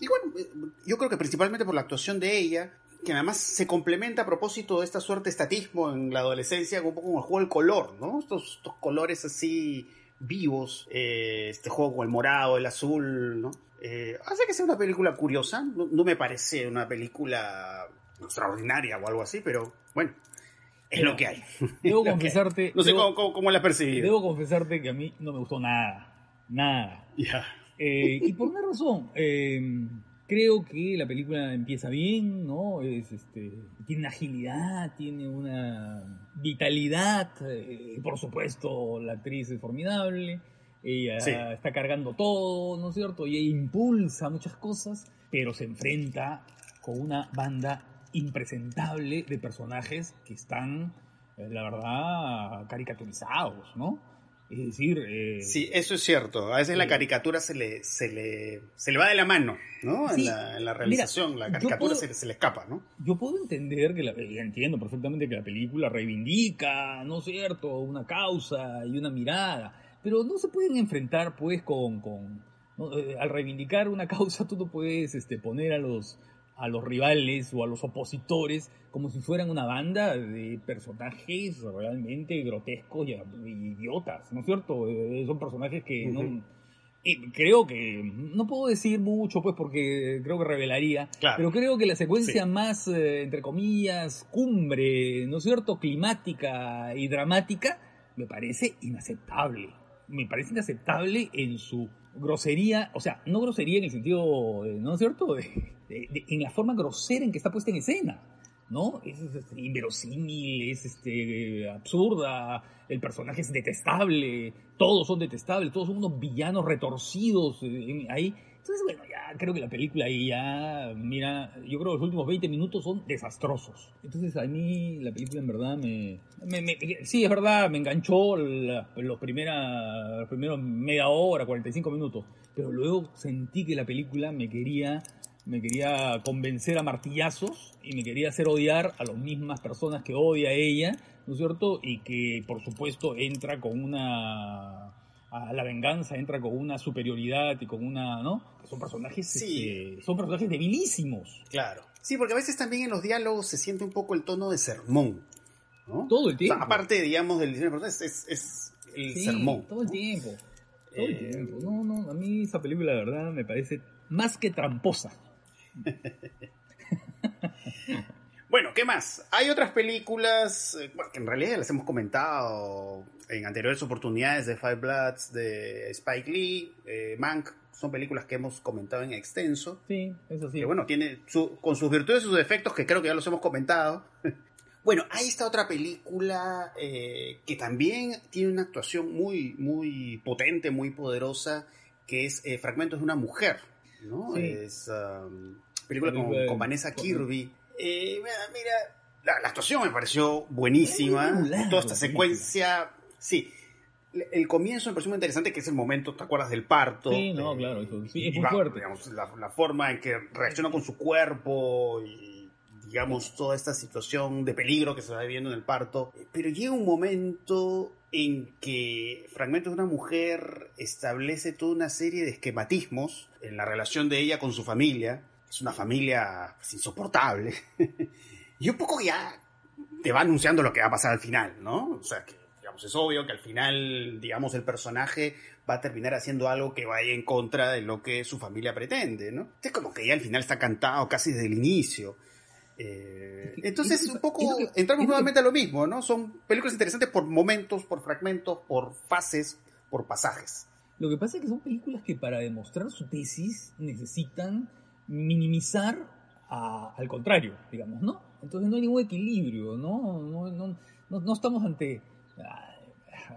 [0.00, 0.50] y bueno, eh,
[0.86, 2.72] yo creo que principalmente por la actuación de ella,
[3.04, 6.94] que además se complementa a propósito de esta suerte de estatismo en la adolescencia, un
[6.94, 8.18] poco como el juego del color, ¿no?
[8.18, 13.52] Estos, colores así vivos, eh, este juego con el morado, el azul, ¿no?
[13.86, 17.86] Eh, hace que sea una película curiosa, no, me parece una película
[18.18, 20.12] extraordinaria o algo así, pero bueno,
[20.88, 21.42] es lo que hay.
[21.82, 22.72] Debo confesarte...
[22.74, 24.00] no sé cómo, la percibí.
[24.00, 26.14] Debo confesarte que a mí no me gustó nada,
[26.48, 27.06] nada.
[27.78, 29.10] Eh, y por una razón,
[30.26, 32.80] Creo que la película empieza bien, ¿no?
[32.80, 33.52] Es, este,
[33.86, 40.40] tiene una agilidad, tiene una vitalidad, eh, por supuesto la actriz es formidable,
[40.84, 43.26] ella está cargando todo, ¿no es cierto?
[43.26, 46.44] Y ella impulsa muchas cosas, pero se enfrenta
[46.82, 50.94] con una banda impresentable de personajes que están,
[51.36, 53.98] eh, la verdad, caricaturizados, ¿no?
[54.50, 54.98] Es decir...
[55.08, 56.52] Eh, sí, eso es cierto.
[56.52, 60.12] A veces la caricatura se le, se le, se le va de la mano, ¿no?
[60.12, 62.82] en, la, realización, la caricatura se, le escapa, ¿no?
[62.98, 64.12] Yo puedo entender que la...
[64.12, 70.22] Entiendo perfectamente que la película reivindica, ¿no es cierto?, una causa y una mirada, pero
[70.22, 72.00] no se pueden enfrentar, pues, con...
[72.00, 72.44] con
[72.78, 76.18] eh, al reivindicar una causa tú no puedes este, poner a los
[76.56, 82.40] a los rivales o a los opositores como si fueran una banda de personajes realmente
[82.42, 84.88] grotescos y idiotas, ¿no es cierto?
[84.88, 86.44] Eh, son personajes que no...
[87.32, 91.96] creo que, no puedo decir mucho pues porque creo que revelaría, pero creo que la
[91.96, 97.80] secuencia más, eh, entre comillas, cumbre, ¿no es cierto?, climática y dramática,
[98.16, 99.70] me parece inaceptable.
[100.08, 104.98] Me parece inaceptable en su grosería, o sea, no grosería en el sentido, ¿no es
[104.98, 105.36] cierto?,
[105.88, 108.22] en la forma grosera en que está puesta en escena.
[108.70, 109.00] ¿no?
[109.04, 109.20] Es,
[109.56, 116.64] inverosímil, es este, absurda, el personaje es detestable, todos son detestables, todos son unos villanos
[116.64, 118.34] retorcidos eh, ahí.
[118.64, 122.26] Entonces, bueno, ya creo que la película ahí ya, mira, yo creo que los últimos
[122.26, 123.90] 20 minutos son desastrosos.
[124.02, 126.18] Entonces, a mí la película en verdad me...
[127.02, 132.24] sí, es verdad, me enganchó los, primera, los primeros media hora, 45 minutos,
[132.56, 135.02] pero luego sentí que la película me quería
[135.44, 140.14] me quería convencer a martillazos y me quería hacer odiar a las mismas personas que
[140.14, 140.96] odia a ella,
[141.26, 141.80] ¿no es cierto?
[141.82, 144.94] Y que por supuesto entra con una
[145.34, 148.40] a la venganza entra con una superioridad y con una, ¿no?
[148.68, 149.68] son personajes, sí.
[149.68, 151.42] Este, son personajes debilísimos.
[151.50, 151.82] Claro.
[152.00, 154.58] Sí, porque a veces también en los diálogos se siente un poco el tono de
[154.58, 155.26] sermón,
[155.88, 156.06] ¿no?
[156.08, 156.62] Todo el tiempo.
[156.62, 159.66] aparte, digamos, del diseño de es, es, el sermón.
[159.68, 160.36] Todo el tiempo.
[160.94, 161.58] Todo el eh, tiempo.
[161.62, 165.10] No, no, a mí esa película, la verdad, me parece más que tramposa.
[168.54, 169.26] bueno, ¿qué más?
[169.32, 174.76] Hay otras películas eh, que en realidad las hemos comentado en anteriores oportunidades de Five
[174.76, 177.50] Bloods, de Spike Lee, eh, Mank.
[177.72, 179.80] Son películas que hemos comentado en extenso.
[179.88, 180.60] Sí, eso sí.
[180.60, 181.18] Que bueno, tiene
[181.60, 184.04] con sus virtudes y sus defectos, que creo que ya los hemos comentado.
[184.84, 190.90] Bueno, hay esta otra película eh, que también tiene una actuación muy, muy potente, muy
[190.90, 191.66] poderosa,
[192.06, 193.60] que es Fragmentos de una mujer.
[194.02, 194.36] ¿no?
[194.36, 195.56] Es um,
[195.88, 197.50] película con, Vanessa Kirby.
[197.78, 201.32] Eh, mira, la, actuación me pareció buenísima.
[201.70, 203.52] Toda esta secuencia, sí.
[204.30, 207.10] El comienzo me pareció muy interesante, que es el momento, ¿te acuerdas del parto?
[207.10, 208.80] Sí, no, claro, sí, es muy fuerte.
[209.12, 212.48] la, forma en que reacciona con su cuerpo y,
[212.86, 216.12] digamos, toda esta situación de peligro que se va viviendo en el parto.
[216.30, 222.30] Pero llega un momento en que Fragmentos de una mujer establece toda una serie de
[222.30, 225.24] esquematismos en la relación de ella con su familia.
[225.54, 227.54] Es una familia pues, insoportable.
[228.58, 229.40] y un poco ya
[230.02, 231.90] te va anunciando lo que va a pasar al final, ¿no?
[231.92, 235.36] O sea, que digamos, es obvio que al final, digamos, el personaje
[235.68, 239.30] va a terminar haciendo algo que vaya en contra de lo que su familia pretende,
[239.30, 239.52] ¿no?
[239.62, 242.16] Es como que ya al final está cantado casi desde el inicio.
[242.76, 246.02] Eh, entonces, un poco, entramos nuevamente a lo mismo, ¿no?
[246.02, 250.66] Son películas interesantes por momentos, por fragmentos, por fases, por pasajes.
[250.98, 254.68] Lo que pasa es que son películas que para demostrar su tesis necesitan
[255.06, 255.96] minimizar
[256.48, 258.20] al contrario, digamos, ¿no?
[258.42, 260.20] Entonces no hay ningún equilibrio, ¿no?
[260.22, 260.76] No, no,
[261.10, 262.00] no, estamos ante...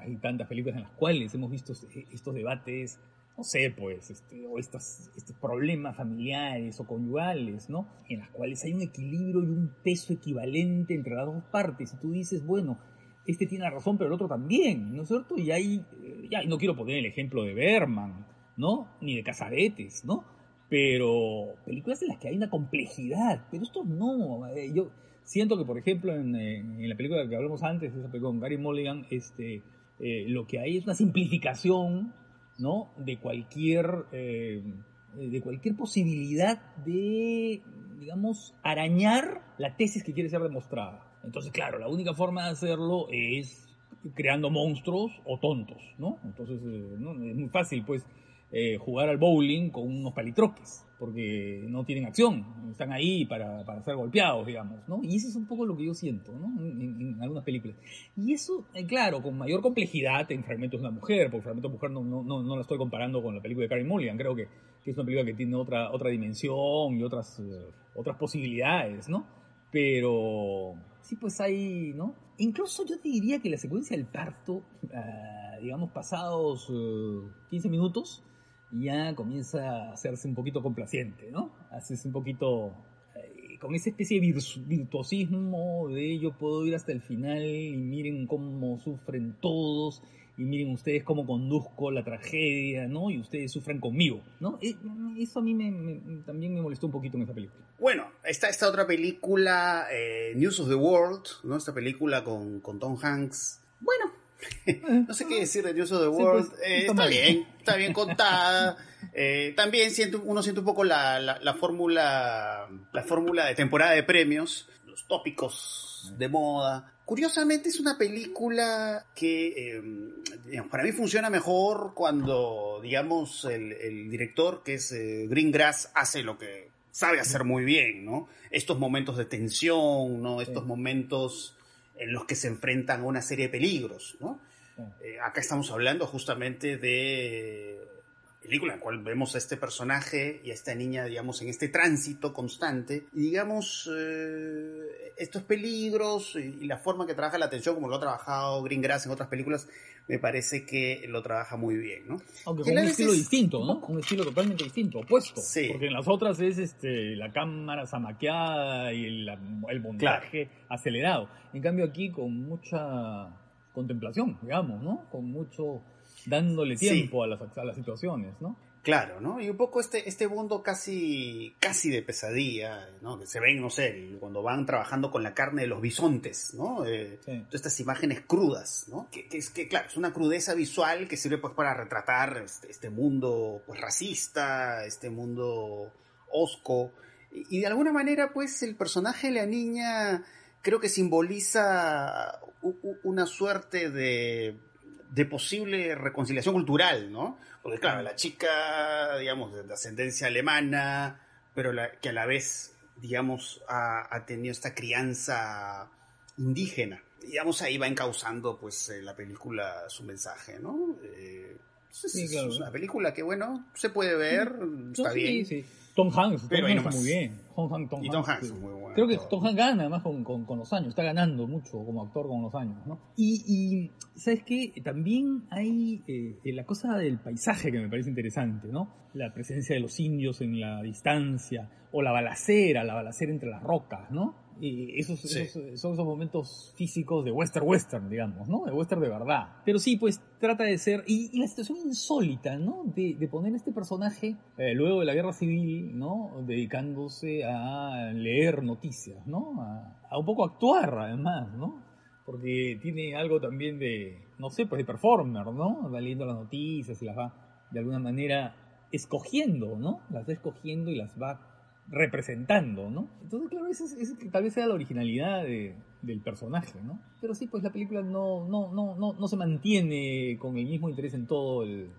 [0.02, 3.00] hay tantas películas en las cuales hemos visto estos debates
[3.38, 7.88] no sé, pues, este, o estas, estos problemas familiares o conyugales, ¿no?
[8.10, 11.94] En las cuales hay un equilibrio y un peso equivalente entre las dos partes.
[11.94, 12.80] Y tú dices, bueno,
[13.28, 15.38] este tiene razón, pero el otro también, ¿no es cierto?
[15.38, 18.26] Y hay, eh, ya, no quiero poner el ejemplo de Berman,
[18.58, 18.88] ¿no?
[19.02, 20.24] Ni de Casaretes, ¿no?
[20.70, 24.48] Pero películas en las que hay una complejidad, pero esto no.
[24.48, 24.92] Eh, yo
[25.24, 28.58] siento que, por ejemplo, en, en, la película que hablamos antes, esa película con Gary
[28.58, 29.62] Mulligan, este,
[30.00, 32.14] eh, lo que hay es una simplificación,
[32.58, 32.92] ¿no?
[32.98, 37.62] De cualquier, de cualquier posibilidad de,
[38.00, 41.08] digamos, arañar la tesis que quiere ser demostrada.
[41.24, 43.68] Entonces, claro, la única forma de hacerlo es
[44.16, 46.18] creando monstruos o tontos, ¿no?
[46.24, 47.12] Entonces, eh, ¿no?
[47.24, 48.06] es muy fácil, pues,
[48.52, 53.84] eh, jugar al bowling con unos palitroques, porque no tienen acción, están ahí para, para
[53.84, 55.02] ser golpeados, digamos, ¿no?
[55.04, 56.46] Y eso es un poco lo que yo siento, ¿no?
[56.62, 57.76] En, algunas películas.
[58.16, 61.76] Y eso, eh, claro, con mayor complejidad en Fragmentos de una Mujer, porque Fragmentos de
[61.76, 64.34] Mujer no, no, no, no la estoy comparando con la película de Karen Mulligan, creo
[64.34, 64.48] que,
[64.84, 67.44] que, es una película que tiene otra, otra dimensión y otras,
[67.96, 69.26] otras posibilidades, ¿no?
[69.72, 72.16] Pero sí, pues hay, ¿no?
[72.38, 76.72] Incluso yo te diría que la secuencia del parto, ah, digamos, pasados
[77.50, 77.72] 15 eh,
[78.72, 81.52] ya comienza a hacerse un poquito complaciente, ¿no?
[81.72, 82.74] Hacerse un poquito
[83.16, 84.34] eh, con esa especie de
[84.66, 90.02] virtuosismo de yo puedo ir hasta el final y miren cómo sufren todos
[90.38, 93.10] y miren ustedes cómo conduzco la tragedia, ¿no?
[93.10, 94.60] Y ustedes sufren conmigo, ¿no?
[94.62, 94.76] Eh,
[95.18, 97.66] eso a mí me, también me molestó un poquito en esa película.
[97.80, 101.58] Bueno, está esta otra película, eh, News of the World, ¿no?
[101.58, 103.62] Esta película con, con Tom Hanks.
[105.08, 106.50] No sé qué decir de News of the World.
[106.50, 108.78] Pues, eh, está, bien, está bien contada.
[109.56, 114.04] también siento, uno siente un poco la, la, la fórmula la fórmula de temporada de
[114.04, 116.94] premios, los tópicos de moda.
[117.06, 124.74] Curiosamente es una película que eh, para mí funciona mejor cuando, digamos, el, director, que
[124.76, 128.28] es eh, Greengrass, hace lo que sabe hacer muy bien, ¿no?
[128.50, 130.42] Estos momentos de tensión, ¿no?
[130.42, 131.57] Estos momentos
[131.98, 134.40] en los que se enfrentan a una serie de peligros, ¿no?
[135.02, 137.82] Eh, acá estamos hablando justamente de
[138.42, 141.68] película en la cual vemos a este personaje y a esta niña, digamos, en este
[141.68, 143.06] tránsito constante.
[143.14, 144.67] Y digamos, eh,
[145.18, 149.12] estos peligros y, la forma que trabaja la atención, como lo ha trabajado Greengrass en
[149.12, 149.68] otras películas,
[150.08, 152.22] me parece que lo trabaja muy bien, ¿no?
[152.46, 153.80] Aunque con un estilo distinto, ¿no?
[153.88, 155.42] Un estilo totalmente distinto, opuesto.
[155.42, 155.68] Sí.
[155.70, 159.30] Porque en las otras es este, la cámara zamaqueada y el,
[159.70, 161.30] el montaje acelerado.
[161.54, 163.30] En cambio aquí con mucha
[163.74, 165.06] contemplación, digamos, ¿no?
[165.12, 165.82] Con mucho
[166.26, 168.56] dándole tiempo a, las, a las situaciones, ¿no?
[168.88, 169.42] Claro, ¿no?
[169.42, 173.20] Y un poco este, este mundo casi, casi de pesadilla, ¿no?
[173.20, 176.86] Que se ven, no sé, cuando van trabajando con la carne de los bisontes, ¿no?
[176.86, 179.10] Eh, Todas estas imágenes crudas, ¿no?
[179.12, 182.90] Que, es que, claro, es una crudeza visual que sirve pues para retratar este, este
[182.90, 185.92] mundo pues racista, este mundo
[186.32, 186.94] osco.
[187.34, 190.24] Y, y, de alguna manera, pues, el personaje de la niña
[190.62, 192.40] creo que simboliza
[193.04, 194.56] una suerte de
[195.12, 197.38] de posible reconciliación cultural, ¿no?
[197.68, 201.20] Porque claro, la chica, digamos, de ascendencia alemana,
[201.54, 205.92] pero que a la vez, digamos, ha, tenido esta crianza
[206.38, 207.04] indígena.
[207.22, 210.96] Digamos, ahí va encauzando, pues, eh, la película su mensaje, ¿no?
[211.04, 211.58] Eh,
[211.92, 214.56] es, una película que, bueno, se puede ver,
[214.94, 215.46] está bien.
[215.98, 217.32] Tom Hanks, pero Tom Hanks muy bien.
[217.56, 218.94] Tom Hanks, Tom y Tom Hanks, muy bueno.
[218.94, 222.28] Creo que Tom Hanks gana además con, con, los años, está ganando mucho como actor
[222.28, 223.00] con los años, ¿no?
[223.16, 224.80] Y, y ¿sabes qué?
[224.84, 228.94] También hay eh, la cosa del paisaje que me parece interesante, ¿no?
[229.16, 233.64] La presencia de los indios en la distancia, o la balacera, la balacera entre las
[233.64, 234.36] rocas, ¿no?
[234.60, 238.66] Y esos, son esos momentos físicos de western western, digamos, ¿no?
[238.66, 239.50] De western de verdad.
[239.66, 241.04] Pero sí, pues trata de ser...
[241.08, 242.84] Y, la situación insólita, ¿no?
[242.96, 246.32] De, de poner este personaje, eh, luego de la guerra civil, ¿no?
[246.46, 249.62] Dedicándose a leer noticias, ¿no?
[249.62, 251.84] A, a un poco actuar, además, ¿no?
[252.26, 255.90] Porque tiene algo también de, no sé, pues de performer, ¿no?
[255.90, 257.34] Va leyendo las noticias y las va,
[257.72, 258.56] de alguna manera,
[258.92, 260.02] escogiendo, ¿no?
[260.10, 261.57] Las va escogiendo y las va
[261.90, 263.10] representando, ¿no?
[263.22, 263.86] Entonces, claro, eso,
[264.32, 267.02] tal vez sea la originalidad del personaje, ¿no?
[267.22, 270.90] Pero sí, pues la película no, no, no, no, no se mantiene con el mismo
[270.90, 271.90] interés en todo el,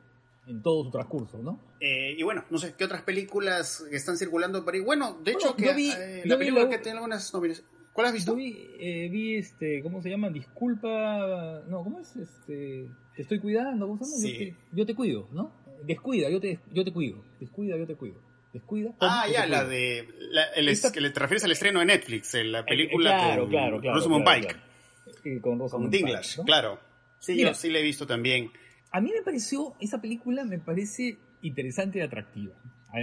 [0.47, 1.61] en todo su transcurso, ¿no?
[1.81, 4.81] Eh, y bueno, no sé, ¿qué otras películas están circulando por ahí?
[4.81, 7.75] Bueno, de hecho, que, vi, eh, la película que tiene algunas nominaciones.
[7.93, 8.33] ¿Cuál has visto?
[8.33, 10.31] Yo vi, eh, vi, este, ¿cómo se llama?
[10.31, 12.15] Disculpa, no, ¿cómo es?
[12.15, 14.29] Este, te estoy cuidando, ¿cómo se llama?
[14.29, 15.51] Yo, te, yo, te, cuido, ¿no?
[15.85, 17.25] Descuida, yo te, yo te cuido.
[17.41, 18.93] Descuida, yo te cuido descuida.
[19.01, 20.09] Ah, ya, la de.
[20.31, 23.81] La, el, que le te refieres al estreno de Netflix, la película claro, con claro,
[23.81, 25.41] claro, Rosamund Pike.
[25.41, 26.21] con Rosamund Pike.
[26.45, 26.81] claro.
[27.21, 28.51] Sí, yo sí la he visto también.
[28.93, 32.55] A mí me pareció, esa película me parece interesante y atractiva.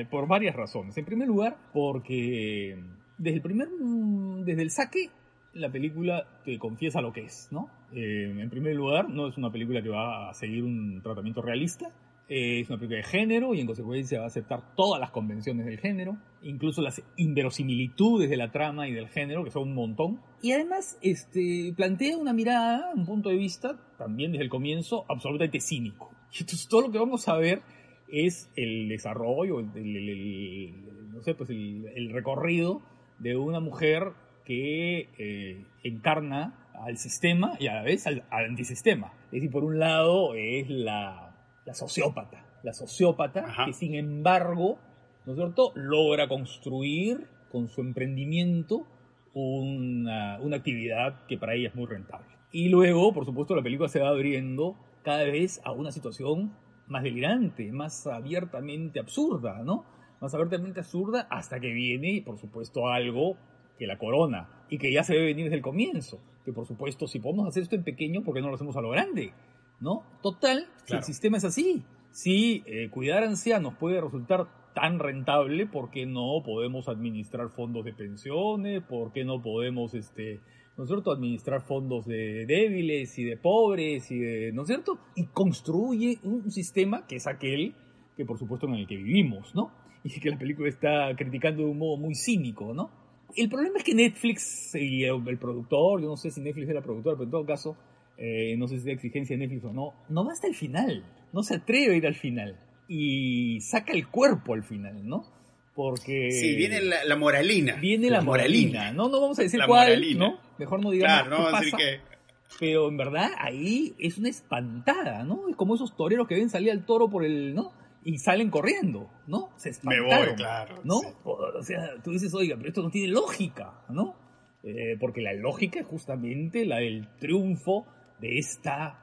[0.10, 0.98] por varias razones.
[0.98, 2.78] En primer lugar, porque
[3.18, 5.10] desde el primer, desde el saque,
[5.54, 7.70] la película te confiesa lo que es, ¿no?
[7.94, 11.92] Eh, en primer lugar, no es una película que va a seguir un tratamiento realista,
[12.28, 15.66] eh, es una película de género y en consecuencia va a aceptar todas las convenciones
[15.66, 20.22] del género, incluso las inverosimilitudes de la trama y del género, que son un montón.
[20.42, 25.60] Y además este, plantea una mirada, un punto de vista, también desde el comienzo, absolutamente
[25.60, 26.12] cínico.
[26.32, 27.62] Entonces todo lo que vamos a ver
[28.08, 32.82] es el desarrollo, el, no sé, pues el, recorrido
[33.20, 34.14] de una mujer
[34.46, 39.14] que eh, encarna al sistema y a la vez al, antisistema.
[39.26, 41.25] Es decir, por un lado es la,
[41.74, 44.78] sociópata, la sociópata que sin embargo,
[45.26, 48.86] ¿no es cierto?, logra construir con su emprendimiento
[49.34, 52.28] una, una actividad que para ella es muy rentable.
[52.52, 56.54] Y luego, por supuesto, la película se va abriendo cada vez a una situación
[56.88, 59.86] más delirante, más abiertamente absurda, ¿no?
[60.22, 63.38] Más abiertamente absurda hasta que viene, por supuesto, algo
[63.78, 66.20] que la corona y que ya se debe venir desde el comienzo.
[66.46, 68.82] Que por supuesto, si podemos hacer esto en pequeño, ¿por qué no lo hacemos a
[68.82, 69.34] lo grande?
[69.80, 70.04] ¿No?
[70.22, 71.84] Total, si el sistema es así.
[72.12, 77.94] Si eh, cuidar ancianos puede resultar tan rentable, ¿por qué no podemos administrar fondos de
[77.94, 78.84] pensiones?
[78.84, 80.40] ¿Por qué no podemos, este,
[80.78, 85.00] ¿no es cierto?, administrar fondos de débiles y de pobres, y de, ¿no es cierto?
[85.16, 87.76] Y construye un sistema que es aquel
[88.16, 89.72] que, por supuesto, en el que vivimos, ¿no?
[90.04, 92.92] Y que la película está criticando de un modo muy cínico, ¿no?
[93.36, 97.16] El problema es que Netflix y el, productor, yo no sé si Netflix era productor,
[97.16, 97.76] pero en todo caso,
[98.18, 101.04] eh, no sé si es exigencia de Netflix o no, no va hasta el final,
[101.34, 105.26] no se atreve a ir al final y saca el cuerpo al final, ¿no?
[105.74, 106.32] Porque...
[106.32, 107.76] Sí, viene la, moralina.
[107.76, 108.94] Viene la, moralina.
[108.94, 109.10] ¿no?
[109.10, 110.40] No vamos a decir cuál, ¿no?
[110.58, 112.16] Mejor no digamos claro, no vamos a decir que...
[112.60, 115.50] Pero en verdad ahí es una espantada, ¿no?
[115.50, 117.74] Es como esos toreros que ven salir al toro por el, ¿no?
[118.06, 119.50] y salen corriendo, ¿no?
[119.58, 120.76] Se espantaron, Me voy, claro.
[120.84, 121.02] ¿no?
[121.24, 124.16] O sea, tú dices, oiga, pero esto no tiene lógica, ¿no?
[124.64, 127.88] Eh, porque la lógica es justamente la del triunfo
[128.20, 129.00] de esta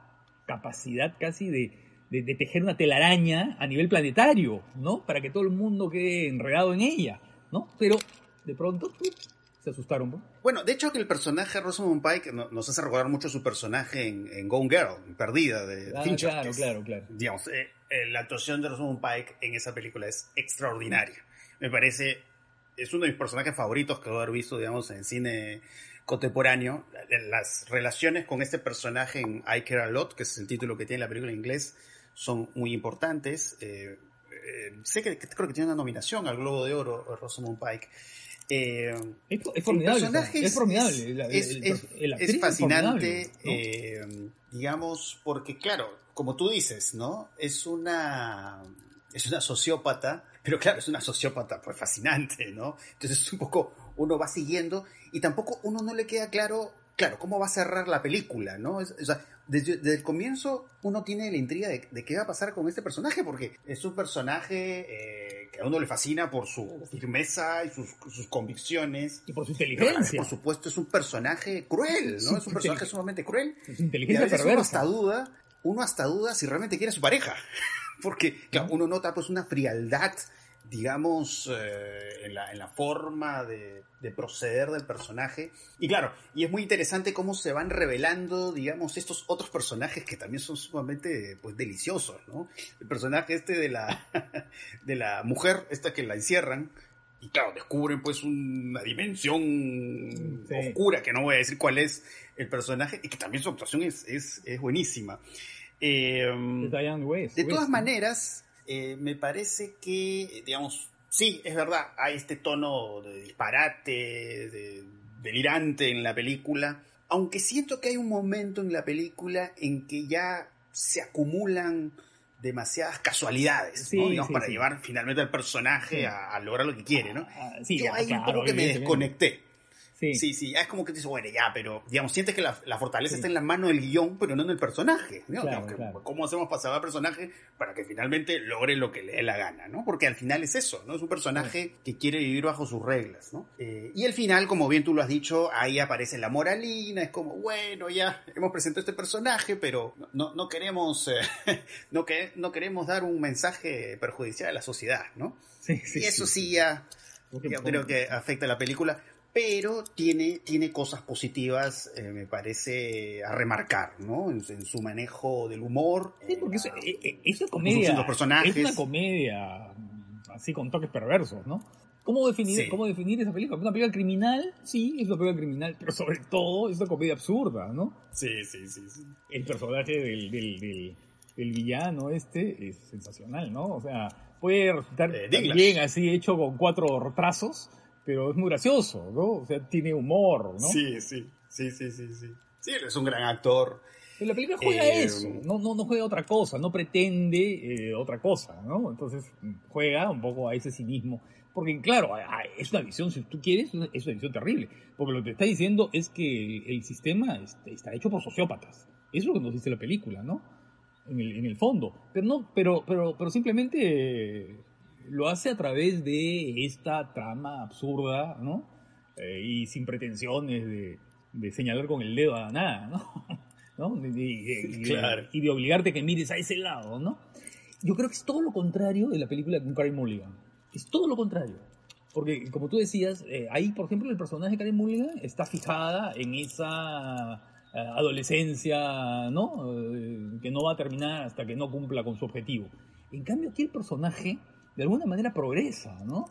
[0.46, 1.72] capacidad casi de,
[2.10, 5.04] de, tejer una telaraña a nivel planetario, ¿no?
[5.06, 7.20] Para que todo el mundo quede enredado en ella,
[7.50, 7.68] ¿no?
[7.78, 7.96] Pero
[8.44, 8.92] de pronto
[9.62, 10.10] se asustaron.
[10.10, 10.22] ¿no?
[10.42, 14.48] Bueno, de hecho que el personaje Rosamund Pike nos hace recordar mucho su personaje en,
[14.48, 17.06] Gone Girl, Perdida, de ah, Claro, claro, claro.
[17.08, 21.24] Digamos, eh, eh, la actuación de Rosamund Pike en esa película es extraordinaria.
[21.60, 22.18] Me parece,
[22.76, 25.62] es uno de mis personajes favoritos que haber visto, digamos, en cine
[26.04, 26.84] contemporáneo.
[27.28, 30.86] Las relaciones con este personaje en I Care a Lot, que es el título que
[30.86, 31.76] tiene la película en inglés,
[32.14, 33.56] son muy importantes.
[33.60, 33.98] Eh,
[34.82, 37.88] sé que, creo que tiene una nominación al Globo de Oro, Rosamund Pike.
[38.48, 38.94] Eh,
[39.28, 40.06] es, formidable.
[40.34, 41.28] Es, formidable.
[41.30, 44.04] Es, fascinante, eh,
[44.50, 47.30] digamos, porque claro, como tú dices, ¿no?
[47.38, 48.62] Es una,
[49.12, 52.76] es una sociópata, pero claro, es una sociópata pues fascinante, ¿no?
[52.92, 57.38] Entonces un poco uno va siguiendo y tampoco uno no le queda claro, claro, cómo
[57.38, 58.76] va a cerrar la película, ¿no?
[58.76, 62.68] o sea, desde, el comienzo uno tiene la intriga de, qué va a pasar con
[62.68, 67.64] este personaje, porque es un personaje eh, que a uno le fascina por su firmeza
[67.64, 69.22] y sus, convicciones.
[69.26, 70.18] Y por su inteligencia.
[70.18, 72.38] por supuesto, es un personaje cruel, ¿no?
[72.38, 73.56] Es un personaje sumamente cruel.
[73.64, 77.00] Su inteligencia y a uno hasta duda, uno hasta duda si realmente quiere a su
[77.00, 77.34] pareja.
[78.02, 78.36] porque
[78.70, 80.12] uno nota pues una frialdad
[80.70, 85.50] digamos, eh, en, la, en, la, forma de, de, proceder del personaje.
[85.78, 90.16] Y claro, y es muy interesante cómo se van revelando, digamos, estos otros personajes que
[90.16, 92.48] también son sumamente, pues, deliciosos, ¿no?
[92.80, 94.06] El personaje este de la,
[94.84, 96.70] de la mujer, esta que la encierran,
[97.22, 102.04] y claro, descubren pues una dimensión oscura, que no voy a decir cuál es
[102.36, 105.20] el personaje, y que también su actuación es, es, es buenísima.
[105.80, 106.26] Eh,
[107.34, 113.22] de todas maneras, eh, me parece que, digamos, sí, es verdad, hay este tono de
[113.22, 113.90] disparate,
[114.50, 114.84] de
[115.22, 120.06] delirante en la película, aunque siento que hay un momento en la película en que
[120.06, 121.92] ya se acumulan
[122.40, 123.90] demasiadas casualidades,
[124.32, 127.26] para llevar finalmente al personaje a, lograr lo que quiere, ¿no?
[127.30, 129.51] Ah, sí, Yo ahí un poco que me desconecté.
[130.14, 130.34] Sí.
[130.34, 133.28] sí, es como que te dices, bueno, ya, pero digamos, sientes que la, fortaleza está
[133.28, 135.24] en la mano del guion, pero no en el personaje.
[136.02, 139.68] ¿Cómo hacemos pasar al personaje para que finalmente logre lo que le dé la gana?
[139.68, 139.84] ¿no?
[139.84, 140.96] Porque al final es eso, ¿no?
[140.96, 143.46] Es un personaje que quiere vivir bajo sus reglas, ¿no?
[143.58, 147.10] Eh, y al final, como bien tú lo has dicho, ahí aparece la moralina, es
[147.10, 152.50] como, bueno, ya hemos presentado este personaje, pero no, no queremos, eh, no, que, no
[152.50, 155.36] queremos dar un mensaje perjudicial a la sociedad, ¿no?
[155.60, 156.88] Sí, sí, y eso sí, ya,
[157.40, 159.00] creo que afecta a la película
[159.32, 164.30] pero tiene, tiene cosas positivas, eh, me parece, a remarcar, ¿no?
[164.30, 166.14] En, en, su manejo del humor.
[166.26, 167.94] Sí, porque eso, eh, eh, es comedia.
[167.94, 168.54] Los personajes.
[168.54, 169.72] Es una comedia
[170.30, 171.62] así con toques perversos, ¿no?
[172.02, 172.68] ¿Cómo definir, sí.
[172.68, 173.60] ¿Cómo definir esa película?
[173.60, 174.52] ¿Una película criminal?
[174.64, 177.94] Sí, es una película criminal, pero sobre todo es una comedia absurda, ¿no?
[178.10, 178.80] Sí, sí, sí.
[178.88, 179.02] sí.
[179.30, 180.96] El personaje del, del, del,
[181.36, 183.66] del villano este es sensacional, ¿no?
[183.76, 184.08] O sea,
[184.40, 187.70] puede resultar eh, bien así hecho con cuatro retrasos,
[188.04, 189.42] pero es muy gracioso, ¿no?
[189.42, 190.68] O sea, tiene humor, ¿no?
[190.68, 192.26] Sí, sí, sí, sí, sí, sí.
[192.60, 193.80] Sí, es un gran actor.
[194.20, 197.94] Y la película juega eh, eso, no, no, no juega otra cosa, no pretende eh,
[197.94, 198.90] otra cosa, ¿no?
[198.90, 199.32] Entonces
[199.68, 201.20] juega un poco a ese cinismo.
[201.52, 202.14] Porque, claro,
[202.56, 204.68] es una visión, si tú quieres, es una visión terrible.
[204.96, 208.88] Porque lo que te está diciendo es que el sistema está hecho por sociópatas.
[209.12, 210.40] Eso es lo que nos dice la película, ¿no?
[211.06, 211.92] En el, en el fondo.
[212.14, 214.56] Pero, no, pero, pero, pero simplemente
[215.10, 218.68] lo hace a través de esta trama absurda, ¿no?
[219.16, 220.98] Eh, y sin pretensiones de,
[221.32, 223.40] de, señalar con el dedo a nada, ¿no?
[223.78, 224.06] ¿No?
[224.16, 225.28] Y, claro.
[225.32, 227.18] y, de obligarte que mires a ese lado, ¿no?
[227.82, 230.36] Yo creo que es todo lo contrario de la película con Karen Mulligan.
[230.72, 231.56] Es todo lo contrario.
[232.12, 236.12] Porque, como tú decías, eh, ahí, por ejemplo, el personaje de Karen Mulligan está fijada
[236.14, 237.42] en esa
[237.74, 239.72] eh, adolescencia, ¿no?
[239.72, 242.68] Eh, que no va a terminar hasta que no cumpla con su objetivo.
[243.12, 244.38] En cambio, aquí el personaje
[244.76, 246.26] de alguna manera progresa, ¿no?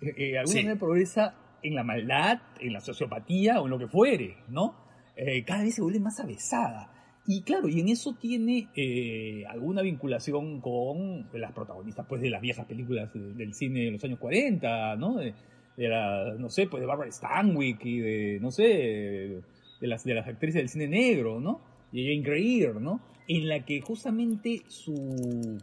[0.00, 3.78] Eh, eh, de alguna manera progresa en la maldad, en la sociopatía o en lo
[3.78, 4.76] que fuere, ¿no?
[5.16, 6.90] Eh, cada vez se vuelve más avesada.
[7.26, 12.42] Y claro, y en eso tiene eh, alguna vinculación con las protagonistas pues, de las
[12.42, 15.16] viejas películas del cine de los años 40, ¿no?
[15.16, 15.32] De,
[15.76, 19.42] de la, no sé, pues de Barbara Stanwyck y de, no sé,
[19.80, 21.62] de las, de las actrices del cine negro, ¿no?
[21.92, 23.00] De Jane Greer, ¿no?
[23.26, 25.58] En la que justamente su,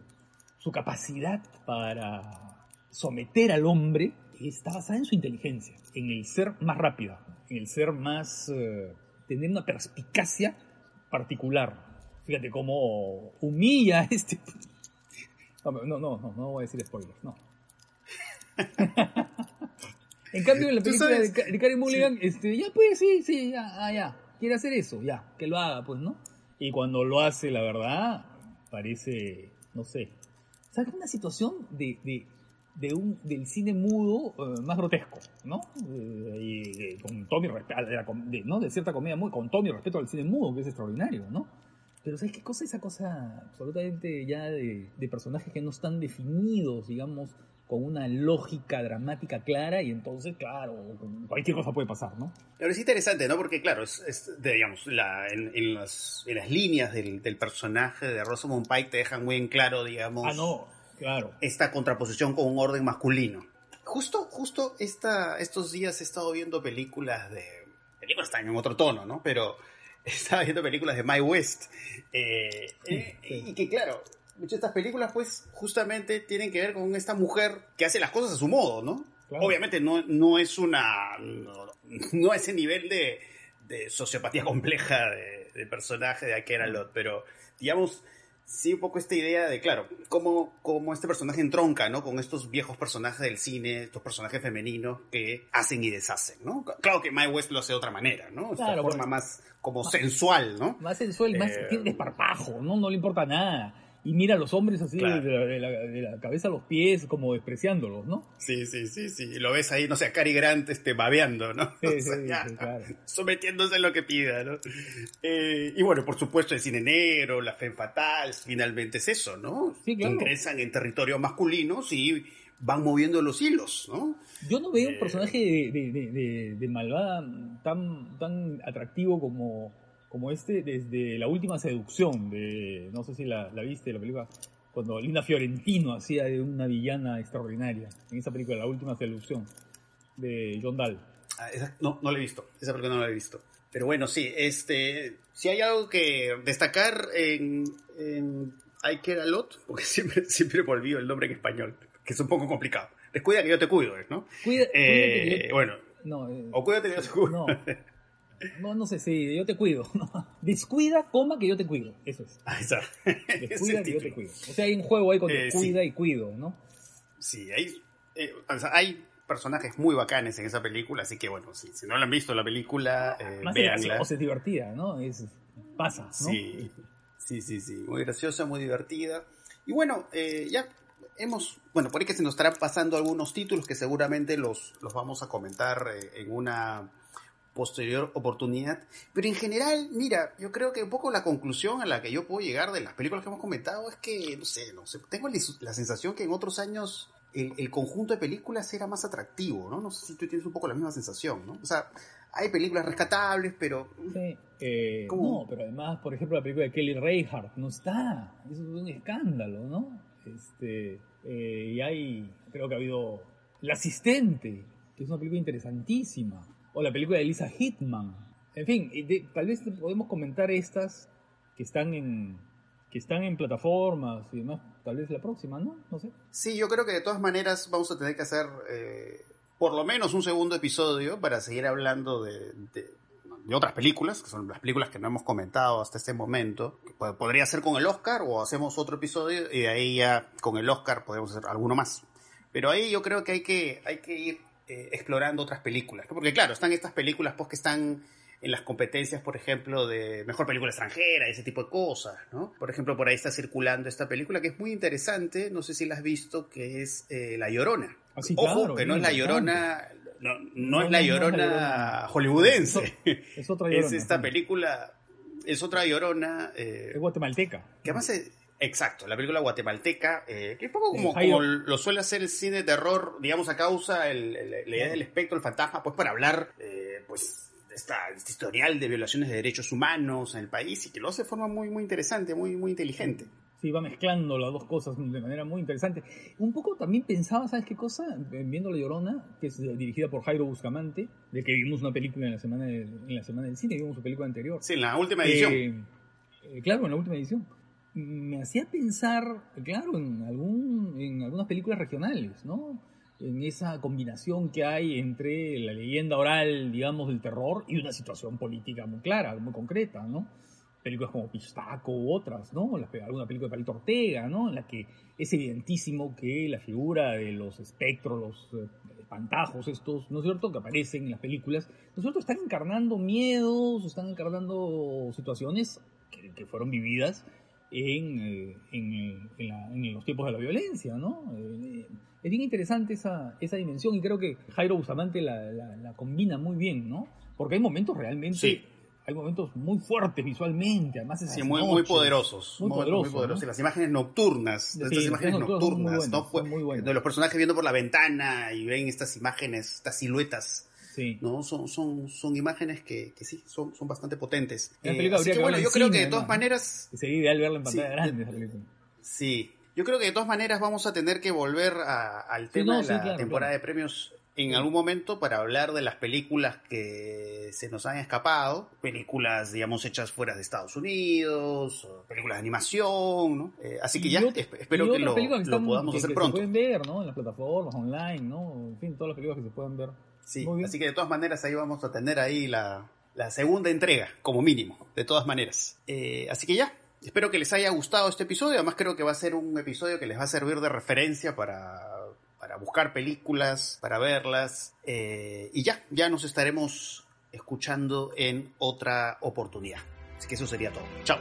[0.61, 6.77] su capacidad para someter al hombre está basada en su inteligencia, en el ser más
[6.77, 7.17] rápido,
[7.49, 8.49] en el ser más...
[8.49, 8.93] Eh,
[9.27, 10.55] tener una perspicacia
[11.09, 11.85] particular.
[12.25, 14.39] Fíjate cómo humilla a este...
[15.65, 17.35] No, no, no, no, no voy a decir spoilers, no.
[20.33, 22.27] en cambio, en la película de, de Karen Mulligan, sí.
[22.27, 25.83] este, ya pues, sí, sí, ya, ah, ya, quiere hacer eso, ya, que lo haga,
[25.85, 26.17] pues, ¿no?
[26.59, 28.25] Y cuando lo hace, la verdad,
[28.69, 30.09] parece, no sé,
[30.71, 30.93] ¿Sabes?
[30.93, 32.25] Una situación de,
[32.75, 35.61] de, un, del cine mudo uh, más grotesco, ¿no?
[35.89, 37.81] Eh, y, con todo mi respeto.
[38.59, 41.45] De cierta comedia muy, con todo mi respeto al cine mudo, que es extraordinario, ¿no?
[42.03, 42.63] Pero ¿sabes qué cosa?
[42.63, 47.35] Esa cosa absolutamente ya de, de personajes que no están definidos, digamos,
[47.71, 50.75] con una lógica dramática clara y entonces, claro,
[51.29, 52.33] cualquier cosa puede pasar, ¿no?
[52.57, 53.37] Pero es interesante, ¿no?
[53.37, 58.07] Porque, claro, es, es digamos, la, en, en, las, en, las, líneas del, del, personaje
[58.07, 60.67] de Rosamund Pike te dejan muy en claro, digamos, ah, no,
[60.97, 61.31] claro.
[61.39, 63.47] esta contraposición con un orden masculino.
[63.85, 67.45] Justo, justo esta, estos días he estado viendo películas de...
[68.01, 69.21] Películas están en otro tono, ¿no?
[69.23, 69.55] Pero
[70.03, 71.71] estaba viendo películas de My West.
[72.11, 74.03] Eh, eh, y que, claro,
[74.41, 78.09] muchas de estas películas, pues, justamente tienen que ver con esta mujer que hace las
[78.09, 79.05] cosas a su modo, ¿no?
[79.29, 79.45] Claro.
[79.45, 81.17] Obviamente no, no es una.
[81.19, 81.67] No,
[82.11, 83.19] no ese nivel de,
[83.67, 87.23] de sociopatía compleja de, de, personaje de Akira Lot, pero
[87.59, 88.03] digamos.
[88.43, 92.03] Sí, un poco esta idea de, claro, cómo, cómo este personaje entronca, ¿no?
[92.03, 96.65] Con estos viejos personajes del cine, estos personajes femeninos que hacen y deshacen, ¿no?
[96.81, 98.51] Claro que Mae West lo hace de otra manera, ¿no?
[98.51, 100.75] Esta claro, forma más como más, sensual, ¿no?
[100.81, 102.75] Más sensual, eh, más tiene desparpajo, ¿no?
[102.75, 103.73] No le importa nada
[104.03, 105.21] y mira a los hombres así claro.
[105.21, 108.27] de, la, de, la, de, la, cabeza a los pies, como despreciándolos, ¿no?
[108.37, 109.23] Sí, sí, sí, sí.
[109.23, 111.75] Y lo ves ahí, no sé, a Cary Grant este, babeando, ¿no?
[111.79, 112.85] Sí, o sea, sí, ya, sí, claro.
[113.05, 114.59] Sometiéndose a lo que pida, ¿no?
[115.21, 119.75] Eh, y bueno, por supuesto, el cine negro, la fe fatal, finalmente es eso, ¿no?
[119.85, 120.13] Sí, claro.
[120.13, 122.25] Ingresan en territorios masculinos y
[122.61, 124.15] van moviendo los hilos, ¿no?
[124.49, 124.93] Yo no veo eh...
[124.93, 127.23] un personaje de, de, de, de, malvada
[127.63, 129.73] tan, tan atractivo como
[130.11, 134.27] como este desde la última seducción de, no sé si la, la viste, la película,
[134.73, 139.47] cuando Linda Fiorentino hacía de una villana extraordinaria, en esa película, La última seducción,
[140.17, 140.99] de John Dahl.
[141.39, 143.41] Ah, esa, no, no la he visto, esa película no la he visto.
[143.71, 147.63] Pero bueno, sí, este, si hay algo que destacar en,
[147.97, 148.53] en
[148.83, 152.19] I Care a Lot, porque siempre, siempre me olvido el nombre en español, que es
[152.19, 152.89] un poco complicado.
[153.13, 154.27] Descuida que yo te cuido, ¿no?
[154.43, 157.29] Cuida, eh, yo, bueno, no, eh, o cuídate que yo te cuido.
[157.29, 157.45] No.
[158.59, 159.83] No, no sé, sí, yo te cuido.
[160.41, 161.93] Descuida, coma, que yo te cuido.
[162.05, 162.39] Eso es.
[162.45, 162.81] Ahí está.
[163.39, 164.31] Descuida, que yo te cuido.
[164.31, 165.87] O sea, hay un juego ahí con eh, descuida sí.
[165.87, 166.55] y cuido, ¿no?
[167.19, 167.73] Sí, hay,
[168.15, 171.87] eh, o sea, hay personajes muy bacanes en esa película, así que bueno, sí, si
[171.87, 174.01] no la han visto la película, eh, Más véanla.
[174.01, 174.99] O sea, es divertida, ¿no?
[174.99, 175.23] Es,
[175.77, 176.13] pasa, ¿no?
[176.13, 176.69] Sí,
[177.17, 179.23] sí, sí, sí, muy graciosa, muy divertida.
[179.65, 180.67] Y bueno, eh, ya
[181.17, 184.93] hemos, bueno, por ahí que se nos estarán pasando algunos títulos que seguramente los, los
[184.93, 186.91] vamos a comentar eh, en una
[187.61, 188.79] posterior oportunidad.
[189.13, 192.25] Pero en general, mira, yo creo que un poco la conclusión a la que yo
[192.25, 195.29] puedo llegar de las películas que hemos comentado es que, no sé, no sé, tengo
[195.59, 199.79] la sensación que en otros años el, el, conjunto de películas era más atractivo, ¿no?
[199.79, 201.59] No sé si tú tienes un poco la misma sensación, ¿no?
[201.61, 201.87] O sea,
[202.33, 203.89] hay películas rescatables, pero...
[204.11, 208.33] Sí, eh, no, pero además, por ejemplo, la película de Kelly Reichardt no está.
[208.45, 210.01] Eso es un escándalo, ¿no?
[210.25, 213.21] Este, eh, y hay, creo que ha habido
[213.61, 214.65] El Asistente,
[214.97, 216.41] que es una película interesantísima
[216.73, 218.15] o la película de Lisa Hitman.
[218.55, 218.91] En fin,
[219.33, 221.09] tal vez podemos comentar estas
[221.55, 222.39] que están en
[222.91, 225.77] que están en plataformas y demás, tal vez la próxima, ¿no?
[225.89, 226.09] No sé.
[226.29, 229.23] Sí, yo creo que de todas maneras vamos a tener que hacer eh,
[229.57, 232.91] por lo menos un segundo episodio para seguir hablando de, de,
[233.55, 236.79] otras películas, que son las películas que no hemos comentado hasta este momento.
[237.17, 240.69] Podría ser con el Oscar o hacemos otro episodio y de ahí ya con el
[240.69, 242.03] Oscar podemos hacer alguno más.
[242.51, 244.41] Pero ahí yo creo que hay que, hay que ir
[244.71, 246.05] eh, explorando otras películas.
[246.07, 248.03] Porque claro, están estas películas pues, que están
[248.41, 252.53] en las competencias, por ejemplo, de mejor película extranjera, ese tipo de cosas, ¿no?
[252.57, 255.85] Por ejemplo, por ahí está circulando esta película que es muy interesante, no sé si
[255.85, 257.97] la has visto, que es eh, La Llorona.
[258.15, 259.89] Ah, Ojo, que no es La Llorona,
[260.21, 262.97] no, es La Llorona hollywoodense.
[263.35, 263.87] Es, otra Llorona.
[263.87, 264.93] Es esta película,
[265.45, 266.53] es otra Llorona.
[266.55, 267.65] Eh, es guatemalteca.
[267.83, 268.31] Que además es,
[268.63, 272.57] Exacto, la película guatemalteca, eh, que es poco como, como, lo suele hacer el cine
[272.57, 276.51] de terror, digamos, a causa el, la idea del espectro, el fantasma, pues para hablar,
[276.59, 280.91] eh, pues, de esta, este historial de violaciones de derechos humanos en el país y
[280.91, 283.25] que lo hace de forma muy, muy interesante, muy, muy inteligente.
[283.59, 286.03] Sí, va mezclando las dos cosas de manera muy interesante.
[286.37, 288.15] Un poco también pensaba, ¿sabes qué cosa?
[288.29, 292.33] Viendo La Llorona, que es dirigida por Jairo Buscamante, de que vimos una película en
[292.33, 294.59] la semana, en la semana del cine, vimos su película anterior.
[294.61, 295.87] Sí, en la última edición.
[296.43, 297.43] Eh, claro, en la última edición
[297.93, 299.23] me hacía pensar,
[299.63, 302.79] claro, en, algún, en algunas películas regionales, ¿no?
[303.19, 308.37] En esa combinación que hay entre la leyenda oral, digamos, del terror y una situación
[308.37, 310.27] política muy clara, muy concreta, ¿no?
[310.81, 312.75] Películas como Pistaco u otras, ¿no?
[312.75, 314.49] Alguna película de Palito Ortega, ¿no?
[314.49, 314.87] En la que
[315.17, 318.67] es evidentísimo que la figura de los espectros, los eh,
[318.99, 322.97] espantajos estos, ¿no es cierto?, que aparecen en las películas, ¿no es cierto?, están encarnando
[322.97, 325.79] miedos, están encarnando situaciones
[326.09, 327.23] que, que fueron vividas
[327.71, 331.23] en, eh, en, en, los tiempos de la violencia, ¿no?
[331.37, 331.85] Eh,
[332.21, 336.57] es bien interesante esa, esa dimensión y creo que Jairo Bustamante la, la, combina muy
[336.57, 337.07] bien, ¿no?
[337.37, 338.65] Porque hay momentos realmente...
[339.07, 342.57] Hay momentos muy fuertes visualmente, además sí, muy, muy poderosos.
[342.59, 343.43] Muy, poderosos.
[343.43, 346.29] Las imágenes nocturnas, estas imágenes nocturnas, ¿no?
[346.75, 350.70] De los personajes viendo por la ventana y ven estas imágenes, estas siluetas
[351.21, 351.43] ¿no?
[351.43, 354.71] Son, son, son imágenes que, que sí, son, son bastante potentes.
[354.83, 356.89] Eh, bueno, yo creo que de todas maneras...
[356.93, 358.49] Sería ideal verla en pantalla grande
[359.01, 362.87] Sí, yo creo que de todas maneras vamos a tener que volver al tema de
[362.87, 367.85] la temporada de premios en algún momento para hablar de las películas que se nos
[367.85, 373.51] han escapado, películas, digamos, hechas fuera de Estados Unidos, películas de animación, ¿no?
[373.61, 376.37] Eh, así que ya espero que lo, lo podamos hacer pronto.
[376.37, 377.01] Se pueden ver, ¿no?
[377.01, 378.53] En las plataformas, online, ¿no?
[378.53, 379.89] En fin, todas las películas que se pueden ver.
[380.31, 382.87] Sí, así que de todas maneras ahí vamos a tener ahí la,
[383.31, 385.77] segunda entrega, como mínimo, de todas maneras.
[385.87, 389.11] Eh, así que ya, espero que les haya gustado este episodio, además creo que va
[389.11, 391.81] a ser un episodio que les va a servir de referencia para,
[392.39, 399.81] para buscar películas, para verlas, eh, y ya, ya nos estaremos escuchando en otra oportunidad.
[400.17, 400.85] Así que eso sería todo.
[401.03, 401.19] Chao.